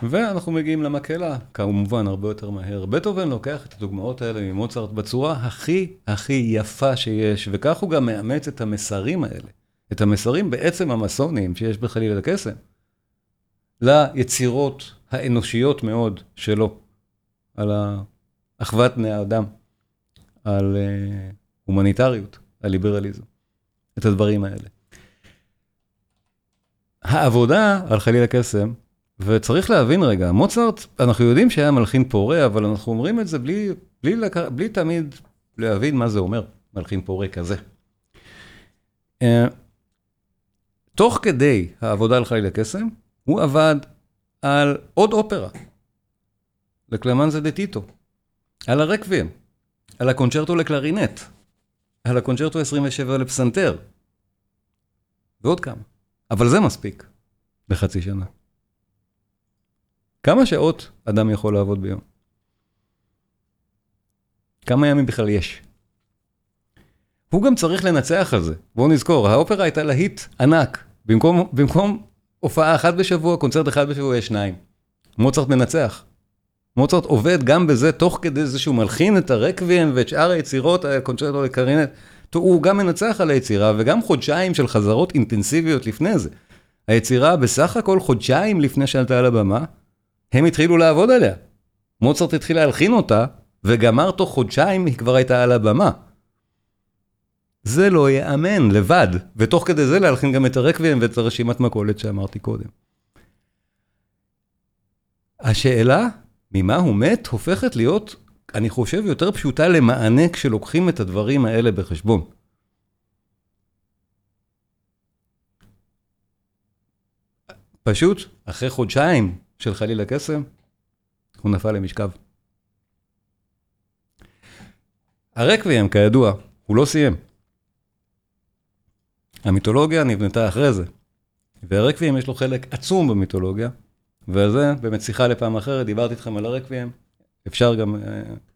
ואנחנו 0.09 0.51
מגיעים 0.51 0.83
למקהלה, 0.83 1.37
כמובן 1.53 2.07
הרבה 2.07 2.27
יותר 2.27 2.49
מהר. 2.49 2.85
בטהובן 2.85 3.29
לוקח 3.29 3.65
את 3.65 3.73
הדוגמאות 3.73 4.21
האלה 4.21 4.41
ממוצרט 4.41 4.89
בצורה 4.89 5.33
הכי 5.33 5.93
הכי 6.07 6.45
יפה 6.47 6.95
שיש, 6.95 7.49
וכך 7.51 7.77
הוא 7.77 7.89
גם 7.89 8.05
מאמץ 8.05 8.47
את 8.47 8.61
המסרים 8.61 9.23
האלה, 9.23 9.47
את 9.91 10.01
המסרים 10.01 10.49
בעצם 10.49 10.91
המסוניים 10.91 11.55
שיש 11.55 11.77
בחליל 11.77 12.17
הקסם, 12.17 12.53
ליצירות 13.81 14.91
האנושיות 15.11 15.83
מאוד 15.83 16.19
שלו, 16.35 16.77
על 17.55 17.71
אחוות 18.57 18.97
בני 18.97 19.11
האדם, 19.11 19.43
על 20.43 20.77
uh, 20.77 21.35
הומניטריות, 21.63 22.39
על 22.61 22.71
ליברליזם, 22.71 23.23
את 23.97 24.05
הדברים 24.05 24.43
האלה. 24.43 24.67
העבודה 27.03 27.81
על 27.89 27.99
חליל 27.99 28.23
הקסם, 28.23 28.73
וצריך 29.19 29.69
להבין 29.69 30.03
רגע, 30.03 30.31
מוצרט, 30.31 30.85
אנחנו 30.99 31.25
יודעים 31.25 31.49
שהיה 31.49 31.71
מלחין 31.71 32.09
פורה, 32.09 32.45
אבל 32.45 32.65
אנחנו 32.65 32.91
אומרים 32.91 33.19
את 33.19 33.27
זה 33.27 33.39
בלי, 33.39 33.69
בלי, 34.03 34.15
לק... 34.15 34.37
בלי 34.37 34.69
תמיד 34.69 35.15
להבין 35.57 35.95
מה 35.95 36.07
זה 36.07 36.19
אומר, 36.19 36.43
מלחין 36.73 37.01
פורה 37.01 37.27
כזה. 37.27 37.55
Uh, 39.23 39.25
תוך 40.95 41.19
כדי 41.21 41.73
העבודה 41.81 42.17
על 42.17 42.25
חליל 42.25 42.45
הקסם, 42.45 42.87
הוא 43.23 43.41
עבד 43.41 43.75
על 44.41 44.77
עוד 44.93 45.13
אופרה, 45.13 45.49
לקלמנזה 46.89 47.41
דה 47.41 47.51
טיטו, 47.51 47.85
על 48.67 48.81
הרקבים, 48.81 49.29
על 49.99 50.09
הקונצ'רטו 50.09 50.55
לקלרינט, 50.55 51.19
על 52.03 52.17
הקונצ'רטו 52.17 52.59
27 52.59 53.17
לפסנתר, 53.17 53.77
ועוד 55.41 55.59
כמה. 55.59 55.81
אבל 56.31 56.49
זה 56.49 56.59
מספיק 56.59 57.07
לחצי 57.69 58.01
שנה. 58.01 58.25
כמה 60.23 60.45
שעות 60.45 60.91
אדם 61.05 61.29
יכול 61.29 61.53
לעבוד 61.53 61.81
ביום? 61.81 62.01
כמה 64.65 64.87
ימים 64.87 65.05
בכלל 65.05 65.29
יש? 65.29 65.61
הוא 67.33 67.43
גם 67.43 67.55
צריך 67.55 67.85
לנצח 67.85 68.33
על 68.33 68.41
זה. 68.41 68.53
בואו 68.75 68.87
נזכור, 68.87 69.27
האופרה 69.27 69.63
הייתה 69.63 69.83
להיט 69.83 70.21
ענק. 70.39 70.83
במקום, 71.05 71.49
במקום 71.53 72.01
הופעה 72.39 72.75
אחת 72.75 72.93
בשבוע, 72.93 73.37
קונצרט 73.37 73.67
אחד 73.67 73.89
בשבוע, 73.89 74.17
יש 74.17 74.27
שניים. 74.27 74.55
מוצרט 75.17 75.47
מנצח. 75.47 76.03
מוצרט 76.77 77.05
עובד 77.05 77.43
גם 77.43 77.67
בזה, 77.67 77.91
תוך 77.91 78.19
כדי 78.21 78.45
זה 78.45 78.59
שהוא 78.59 78.75
מלחין 78.75 79.17
את 79.17 79.31
הרקוויאם 79.31 79.91
ואת 79.93 80.09
שאר 80.09 80.29
היצירות, 80.29 80.85
הקונצ'רטו 80.85 81.43
לקרינט, 81.43 81.89
הוא 82.35 82.61
גם 82.61 82.77
מנצח 82.77 83.21
על 83.21 83.29
היצירה, 83.29 83.73
וגם 83.77 84.01
חודשיים 84.01 84.53
של 84.53 84.67
חזרות 84.67 85.13
אינטנסיביות 85.13 85.85
לפני 85.85 86.19
זה. 86.19 86.29
היצירה 86.87 87.35
בסך 87.35 87.77
הכל 87.77 87.99
חודשיים 87.99 88.61
לפני 88.61 88.87
שעלתה 88.87 89.19
על 89.19 89.25
הבמה, 89.25 89.65
הם 90.33 90.45
התחילו 90.45 90.77
לעבוד 90.77 91.11
עליה. 91.11 91.33
מוצרט 92.01 92.33
התחיל 92.33 92.55
להלחין 92.55 92.93
אותה, 92.93 93.25
וגמר 93.63 94.11
תוך 94.11 94.29
חודשיים 94.29 94.85
היא 94.85 94.95
כבר 94.95 95.15
הייתה 95.15 95.43
על 95.43 95.51
הבמה. 95.51 95.91
זה 97.63 97.89
לא 97.89 98.09
ייאמן, 98.09 98.71
לבד, 98.71 99.07
ותוך 99.35 99.67
כדי 99.67 99.85
זה 99.85 99.99
להלחין 99.99 100.31
גם 100.31 100.45
את 100.45 100.57
הרקוויאם 100.57 100.99
ואת 101.01 101.17
הרשימת 101.17 101.59
מכולת 101.59 101.99
שאמרתי 101.99 102.39
קודם. 102.39 102.67
השאלה, 105.39 106.07
ממה 106.51 106.75
הוא 106.75 106.95
מת, 106.95 107.27
הופכת 107.27 107.75
להיות, 107.75 108.15
אני 108.55 108.69
חושב, 108.69 109.05
יותר 109.05 109.31
פשוטה 109.31 109.67
למענה 109.67 110.29
כשלוקחים 110.29 110.89
את 110.89 110.99
הדברים 110.99 111.45
האלה 111.45 111.71
בחשבון. 111.71 112.25
פשוט, 117.83 118.21
אחרי 118.45 118.69
חודשיים 118.69 119.37
של 119.59 119.73
חליל 119.73 120.01
הקסם, 120.01 120.43
הוא 121.41 121.51
נפל 121.51 121.71
למשכב. 121.71 122.09
הרקוויאם, 125.35 125.89
כידוע, 125.89 126.33
הוא 126.65 126.77
לא 126.77 126.85
סיים. 126.85 127.15
המיתולוגיה 129.43 130.03
נבנתה 130.03 130.47
אחרי 130.47 130.73
זה, 130.73 130.83
והרקוויאם 131.63 132.17
יש 132.17 132.27
לו 132.27 132.33
חלק 132.33 132.67
עצום 132.71 133.07
במיתולוגיה, 133.07 133.69
ועל 134.27 134.51
זה 134.51 134.73
באמת 134.81 135.01
שיחה 135.01 135.27
לפעם 135.27 135.57
אחרת, 135.57 135.85
דיברתי 135.85 136.13
איתכם 136.13 136.37
על 136.37 136.45
הרקוויאם, 136.45 136.89
אפשר 137.47 137.75
גם, 137.75 137.95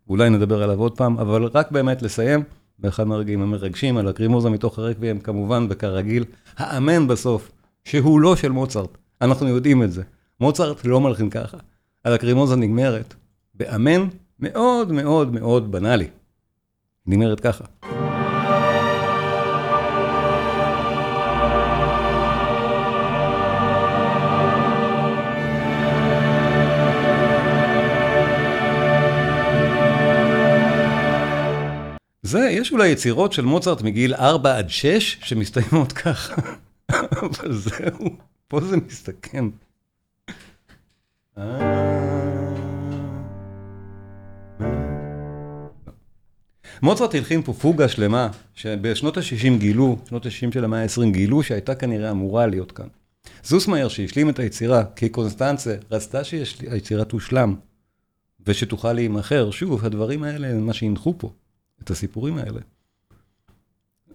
אולי 0.10 0.30
נדבר 0.30 0.64
עליו 0.64 0.80
עוד 0.80 0.98
פעם, 0.98 1.18
אבל 1.18 1.44
רק 1.44 1.72
באמת 1.72 2.02
לסיים 2.02 2.44
באחד 2.80 3.04
מהרגעים 3.04 3.42
המרגשים 3.42 3.98
על 3.98 4.08
הקרימוזה 4.08 4.50
מתוך 4.50 4.80
הרקוויאם, 4.80 5.20
כמובן 5.20 5.68
וכרגיל, 5.70 6.26
האמן 6.58 7.08
בסוף, 7.08 7.52
שהוא 7.84 8.22
לא 8.22 8.36
של 8.36 8.52
מוצרט, 8.52 8.98
אנחנו 9.22 9.48
יודעים 9.48 9.84
את 9.84 9.92
זה. 9.92 10.04
מוצרט 10.40 10.86
לא 10.86 11.02
מלחין 11.02 11.30
ככה, 11.30 11.58
על 12.04 12.14
הקרימוזה 12.14 12.56
נגמרת 12.56 13.14
באמן 13.56 14.08
מאוד 14.40 14.92
מאוד 14.92 15.34
מאוד 15.34 15.72
בנאלי. 15.72 16.08
נגמרת 17.06 17.40
ככה. 17.40 17.64
זה, 32.28 32.50
יש 32.52 32.72
אולי 32.72 32.88
יצירות 32.88 33.34
של 33.34 33.46
מוצרט 33.46 33.82
מגיל 33.82 34.14
4 34.14 34.58
עד 34.58 34.70
6 34.70 35.18
שמסתיימות 35.24 35.92
ככה, 35.92 36.42
אבל 36.92 37.54
זהו, 37.54 38.10
פה 38.48 38.62
זה 38.62 38.78
מסתכם. 38.78 39.50
מוצרט 46.82 47.16
הלחין 47.16 47.42
פה 47.42 47.54
פוגה 47.54 47.90
שלמה, 47.90 48.30
שבשנות 48.56 49.18
ה-60 49.18 49.58
גילו, 49.58 50.00
שנות 50.10 50.26
ה-60 50.26 50.54
של 50.54 50.64
המאה 50.64 50.84
ה-20 50.84 51.12
גילו 51.12 51.44
שהייתה 51.44 51.76
כנראה 51.76 52.12
אמורה 52.12 52.48
להיות 52.48 52.72
כאן. 52.72 52.88
זוסמאייר 53.44 53.88
שהשלים 53.88 54.30
את 54.30 54.40
היצירה, 54.40 54.84
כי 54.96 55.10
קונסטנצה 55.10 55.76
רצתה 55.92 56.24
שהיצירה 56.24 57.06
תושלם, 57.06 57.56
ושתוכל 58.48 58.94
להימכר, 58.94 59.52
שוב, 59.52 59.86
הדברים 59.86 60.24
האלה 60.24 60.48
הם 60.48 60.66
מה 60.66 60.74
שהנחו 60.74 61.14
פה, 61.18 61.32
את 61.84 61.90
הסיפורים 61.90 62.38
האלה. 62.38 62.60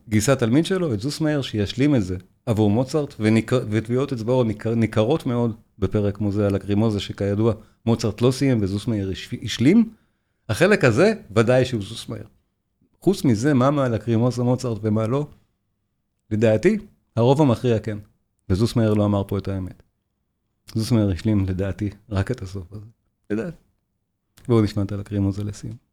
גייסה 0.08 0.36
תלמיד 0.36 0.66
שלו, 0.66 0.94
את 0.94 1.00
זוסמאייר, 1.00 1.42
שישלים 1.42 1.94
את 1.94 2.04
זה 2.04 2.16
עבור 2.46 2.70
מוצרט. 2.70 3.14
וטביעות 3.48 4.12
אצבעו 4.12 4.44
ניכר... 4.44 4.74
ניכרות 4.74 5.26
מאוד 5.26 5.56
בפרק 5.78 6.18
מוזה 6.18 6.46
על 6.46 6.54
הקרימוזה, 6.54 7.00
שכידוע 7.00 7.54
מוצרט 7.86 8.20
לא 8.20 8.30
סיים 8.30 8.58
וזוסמאייר 8.62 9.12
השלים. 9.42 9.90
החלק 10.48 10.84
הזה, 10.84 11.14
ודאי 11.36 11.64
שהוא 11.64 11.82
זוסמאייר. 11.82 12.26
חוץ 13.00 13.24
מזה, 13.24 13.54
מה 13.54 13.70
מעל 13.70 13.94
הקרימוזה 13.94 14.42
מוצרט 14.42 14.78
ומה 14.82 15.06
לא, 15.06 15.26
לדעתי, 16.30 16.78
הרוב 17.16 17.40
המכריע 17.40 17.78
כן. 17.78 17.98
וזוסמאייר 18.48 18.94
לא 18.94 19.04
אמר 19.04 19.22
פה 19.28 19.38
את 19.38 19.48
האמת. 19.48 19.82
זוסמאייר 20.74 21.10
השלים, 21.10 21.46
לדעתי, 21.46 21.90
רק 22.10 22.30
את 22.30 22.42
הסוף 22.42 22.72
הזה. 22.72 22.86
לדעתי. 23.30 23.56
בואו 24.48 24.62
נשמע 24.62 24.82
את 24.82 24.92
הלקרימוזה 24.92 25.44
לסיום. 25.44 25.91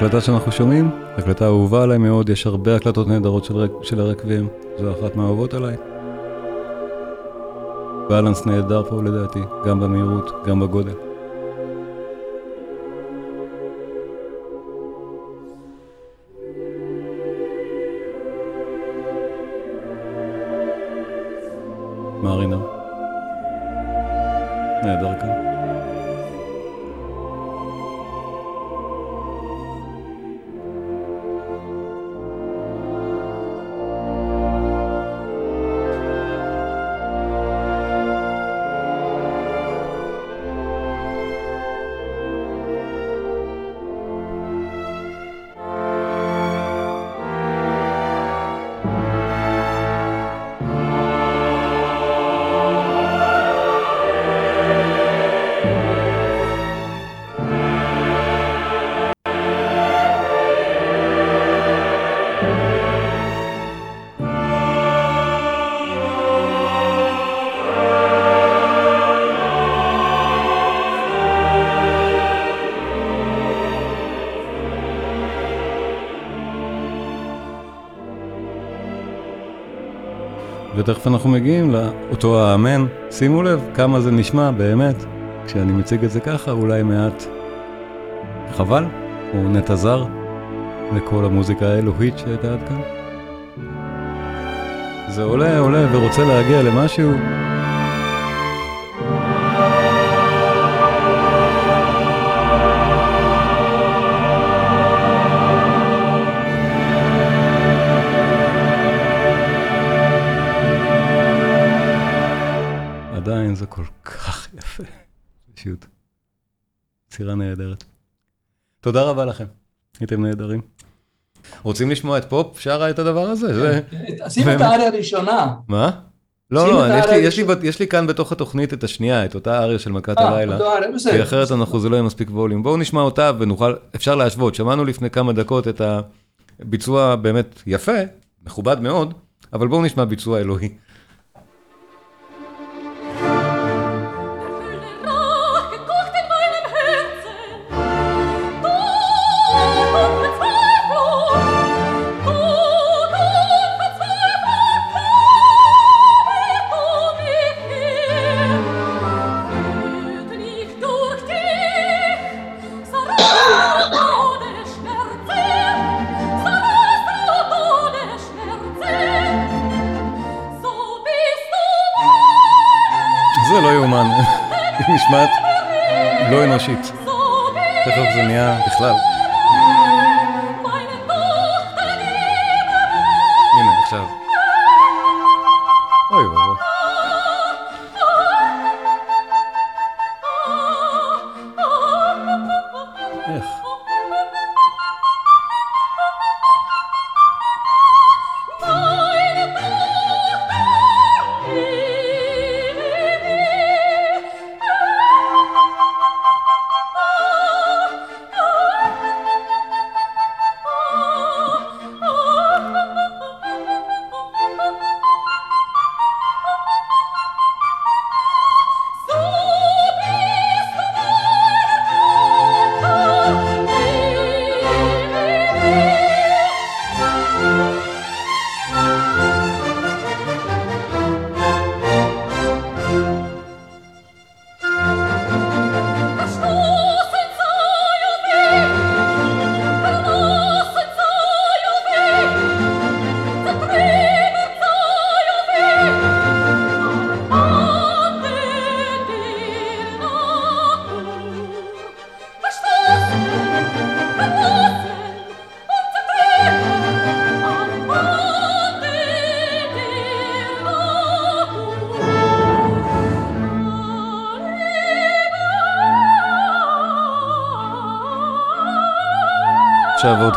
ההקלטה 0.00 0.20
שאנחנו 0.20 0.52
שומעים, 0.52 0.90
הקלטה 1.16 1.44
אהובה 1.44 1.82
עליי 1.82 1.98
מאוד, 1.98 2.28
יש 2.28 2.46
הרבה 2.46 2.76
הקלטות 2.76 3.08
נהדרות 3.08 3.44
של, 3.44 3.66
של 3.82 4.00
הרקבים, 4.00 4.48
זו 4.78 4.92
אחת 4.92 5.16
מהאהובות 5.16 5.54
עליי. 5.54 5.76
בלנס 8.08 8.46
נהדר 8.46 8.82
פה 8.84 9.02
לדעתי, 9.02 9.38
גם 9.66 9.80
במהירות, 9.80 10.30
גם 10.46 10.60
בגודל. 10.60 11.09
ותכף 80.90 81.06
אנחנו 81.06 81.30
מגיעים 81.30 81.70
לאותו 81.70 82.40
האמן. 82.40 82.86
שימו 83.10 83.42
לב 83.42 83.60
כמה 83.74 84.00
זה 84.00 84.10
נשמע 84.10 84.50
באמת, 84.50 85.04
כשאני 85.46 85.72
מציג 85.72 86.04
את 86.04 86.10
זה 86.10 86.20
ככה, 86.20 86.50
אולי 86.50 86.82
מעט 86.82 87.24
חבל, 88.56 88.84
או 89.34 89.48
נטע 89.48 89.74
זר 89.74 90.04
לכל 90.96 91.24
המוזיקה 91.24 91.66
האלוהית 91.66 92.18
שהייתה 92.18 92.52
עד 92.52 92.58
כאן. 92.68 92.80
זה 95.08 95.22
עולה, 95.22 95.58
עולה 95.58 95.86
ורוצה 95.92 96.24
להגיע 96.24 96.62
למשהו. 96.62 97.10
פשוט. 115.60 115.86
יצירה 117.08 117.34
נהדרת. 117.34 117.84
תודה 118.80 119.02
רבה 119.02 119.24
לכם, 119.24 119.44
הייתם 120.00 120.26
נהדרים. 120.26 120.60
רוצים 121.62 121.90
לשמוע 121.90 122.18
את 122.18 122.24
פופ 122.24 122.60
שרה 122.60 122.90
את 122.90 122.98
הדבר 122.98 123.26
הזה? 123.26 123.54
זה... 123.54 123.80
שים 124.28 124.48
את 124.48 124.60
האריה 124.60 124.88
הראשונה. 124.88 125.54
מה? 125.68 125.90
לא, 126.50 126.72
לא, 126.72 126.98
יש 126.98 127.06
לי, 127.06 127.16
יש, 127.16 127.38
לי, 127.38 127.44
יש 127.62 127.80
לי 127.80 127.86
כאן 127.86 128.06
בתוך 128.06 128.32
התוכנית 128.32 128.72
את 128.72 128.84
השנייה, 128.84 129.24
את 129.24 129.34
אותה 129.34 129.62
אריה 129.62 129.78
של 129.78 129.92
מכת 129.92 130.18
אה, 130.18 130.28
הלילה. 130.28 130.58
כי 131.10 131.22
אחרת 131.22 131.52
אנחנו, 131.52 131.80
זה 131.80 131.88
לא 131.88 131.94
יהיה 131.94 132.02
מספיק 132.02 132.28
ווליום. 132.30 132.62
בואו 132.62 132.76
נשמע 132.76 133.00
אותה 133.00 133.30
ונוכל, 133.38 133.74
אפשר 133.96 134.14
להשוות. 134.14 134.54
שמענו 134.54 134.84
לפני 134.84 135.10
כמה 135.10 135.32
דקות 135.32 135.68
את 135.68 135.82
הביצוע 136.60 137.16
באמת 137.16 137.62
יפה, 137.66 137.98
מכובד 138.46 138.80
מאוד, 138.80 139.14
אבל 139.52 139.68
בואו 139.68 139.82
נשמע 139.82 140.04
ביצוע 140.04 140.40
אלוהי. 140.40 140.68
אנושית. 176.68 176.92
תכף 177.84 178.14
זה 178.14 178.22
נהיה 178.22 178.60
בכלל. 178.66 179.19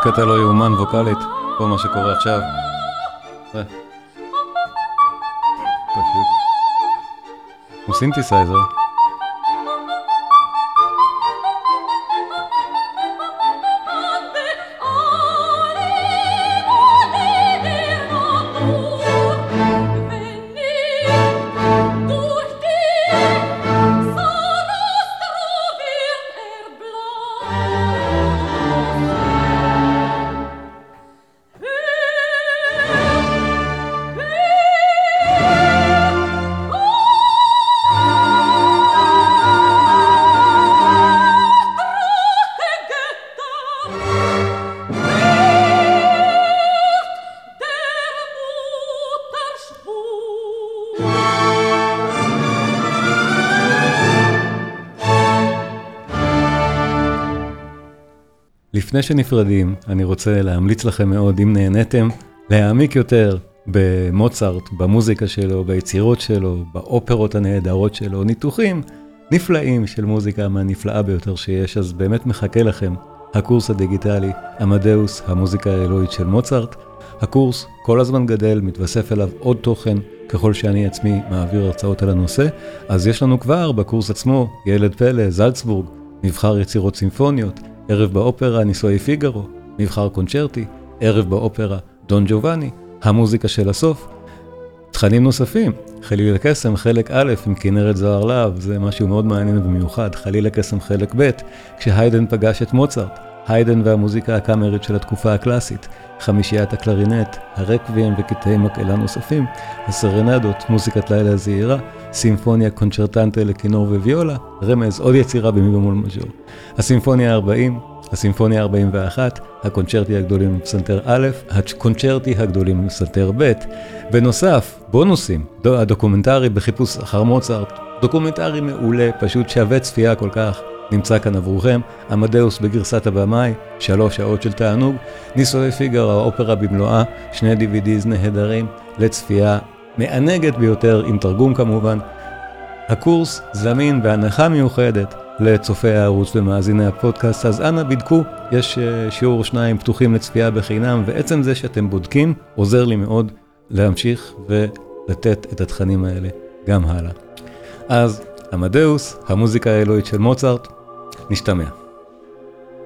קטע 0.04 0.26
לא 0.26 0.38
יאומן 0.42 0.74
ווקאלית, 0.74 1.18
כל 1.58 1.66
מה 1.66 1.78
שקורה 1.78 2.14
עכשיו. 2.14 2.40
זה. 3.54 3.64
פשוט. 5.92 6.28
הוא 7.86 7.96
סינתסייזר. 7.96 8.83
לפני 58.94 59.04
שנפרדים, 59.04 59.76
אני 59.88 60.04
רוצה 60.04 60.42
להמליץ 60.42 60.86
לכם 60.86 61.10
מאוד, 61.10 61.40
אם 61.40 61.54
נהניתם, 61.54 62.08
להעמיק 62.50 62.96
יותר 62.96 63.38
במוצרט, 63.68 64.64
במוזיקה 64.78 65.28
שלו, 65.28 65.64
ביצירות 65.64 66.22
שלו, 66.22 66.64
באופרות 66.74 67.36
הנהדרות 67.36 67.96
שלו, 67.96 68.24
ניתוחים 68.24 68.82
נפלאים 69.32 69.88
של 69.88 70.06
מוזיקה 70.06 70.50
מהנפלאה 70.50 71.02
ביותר 71.02 71.36
שיש, 71.36 71.78
אז 71.78 71.94
באמת 71.94 72.26
מחכה 72.26 72.64
לכם 72.64 72.94
הקורס 73.34 73.70
הדיגיטלי, 73.70 74.32
עמדאוס, 74.60 75.22
המוזיקה 75.28 75.72
האלוהית 75.72 76.12
של 76.12 76.26
מוצרט. 76.26 76.76
הקורס 77.22 77.66
כל 77.84 78.00
הזמן 78.00 78.26
גדל, 78.26 78.62
מתווסף 78.62 79.12
אליו 79.12 79.30
עוד 79.40 79.58
תוכן, 79.58 79.98
ככל 80.30 80.54
שאני 80.54 80.86
עצמי 80.86 81.20
מעביר 81.30 81.66
הרצאות 81.66 82.04
על 82.04 82.10
הנושא, 82.10 82.48
אז 82.90 83.08
יש 83.08 83.24
לנו 83.24 83.40
כבר 83.40 83.72
בקורס 83.72 84.10
עצמו, 84.10 84.50
ילד 84.66 84.96
פלא, 84.96 85.30
זלצבורג, 85.30 85.86
מבחר 86.24 86.60
יצירות 86.60 86.96
סימפוניות, 86.96 87.60
ערב 87.90 88.14
באופרה 88.14 88.64
נישואי 88.64 89.00
פיגארו, 89.00 89.44
מבחר 89.80 90.10
קונצ'רטי, 90.10 90.66
ערב 91.00 91.30
באופרה 91.30 91.78
דון 92.08 92.26
ג'ובאני, 92.28 92.70
המוזיקה 93.02 93.48
של 93.48 93.70
הסוף. 93.70 94.08
תכנים 94.92 95.24
נוספים, 95.24 95.72
חליל 96.02 96.36
הקסם 96.36 96.76
חלק 96.76 97.12
א' 97.12 97.34
עם 97.48 97.56
כנרת 97.56 97.98
זוהר 97.98 98.26
להב, 98.26 98.60
זה 98.60 98.80
משהו 98.80 99.08
מאוד 99.08 99.26
מעניין 99.26 99.64
במיוחד, 99.64 100.16
חליל 100.16 100.48
הקסם 100.48 100.80
חלק 100.80 101.14
ב', 101.18 101.30
כשהיידן 101.80 102.26
פגש 102.30 102.62
את 102.62 102.74
מוצרט, 102.74 103.20
היידן 103.48 103.82
והמוזיקה 103.84 104.36
הקאמרית 104.36 104.84
של 104.84 104.96
התקופה 104.96 105.34
הקלאסית, 105.34 105.88
חמישיית 106.20 106.74
הקלרינט, 106.74 107.38
הרקבים 107.56 108.14
וקטעי 108.18 108.58
מקהלה 108.58 108.96
נוספים, 108.96 109.46
הסרנדות, 109.88 110.64
מוזיקת 110.70 111.12
לילה 111.12 111.38
זעירה, 111.38 111.78
סימפוניה 112.14 112.70
קונצ'רטנטה 112.70 113.44
לכינור 113.44 113.84
וויולה, 113.84 114.36
רמז 114.64 115.00
עוד 115.00 115.16
יצירה 115.16 115.52
במי 115.52 115.76
במול 115.76 115.94
מז'ור. 115.94 116.28
הסימפוניה 116.78 117.36
ה-40, 117.36 117.74
הסימפוניה 118.12 118.64
ה-41, 118.64 119.18
הקונצ'רטי 119.64 120.16
הגדולים 120.16 120.60
לפסנתר 120.60 121.00
א', 121.06 121.28
הקונצ'רטי 121.50 122.36
הגדולים 122.38 122.86
לפסנתר 122.86 123.32
ב'. 123.38 123.52
בנוסף, 124.12 124.80
בונוסים, 124.92 125.46
הדוקומנטרי 125.66 126.50
בחיפוש 126.50 126.98
אחר 126.98 127.24
מוצרט, 127.24 127.74
דוקומנטרי 128.02 128.62
מעולה, 128.62 129.10
פשוט 129.20 129.50
שווה 129.50 129.80
צפייה 129.80 130.16
כל 130.16 130.30
כך. 130.30 130.62
נמצא 130.92 131.20
כאן 131.20 131.36
עבורכם, 131.36 131.82
אמדאוס 132.12 132.60
בגרסת 132.60 133.08
הבמאי, 133.08 133.54
שלוש 133.80 134.16
שעות 134.16 134.42
של 134.42 134.52
תענוג, 134.52 134.96
נישואי 135.36 135.72
פיגרו, 135.72 136.10
האופרה 136.10 136.56
במלואה, 136.56 137.04
שני 137.34 137.54
DVDs 137.54 138.08
נהדרים 138.08 138.68
לצפייה 139.00 139.60
מענגת 139.98 140.56
ביותר, 140.56 141.04
עם 141.08 141.18
תרגום 141.18 141.54
כמובן. 141.54 142.00
הקורס 142.90 143.42
זמין 143.54 144.04
בהנחה 144.04 144.50
מיוחדת 144.50 145.16
לצופי 145.40 145.92
הערוץ 145.92 146.36
ומאזיני 146.36 146.86
הפודקאסט, 146.86 147.46
אז 147.46 147.62
אנא 147.62 147.84
בדקו, 147.84 148.24
יש 148.52 148.80
שיעור 149.10 149.40
או 149.40 149.44
שניים 149.44 149.78
פתוחים 149.78 150.14
לצפייה 150.14 150.52
בחינם, 150.52 151.04
ועצם 151.06 151.44
זה 151.44 151.56
שאתם 151.56 151.90
בודקים 151.90 152.34
עוזר 152.56 152.86
לי 152.86 152.96
מאוד 152.96 153.32
להמשיך 153.70 154.34
ולתת 154.48 155.48
את 155.54 155.62
התכנים 155.62 156.06
האלה 156.06 156.30
גם 156.68 156.86
הלאה. 156.86 157.12
אז 157.90 158.22
עמדאוס, 158.54 159.18
המוזיקה 159.28 159.70
האלוהית 159.70 160.06
של 160.06 160.18
מוצרט, 160.18 160.68
נשתמע. 161.30 161.83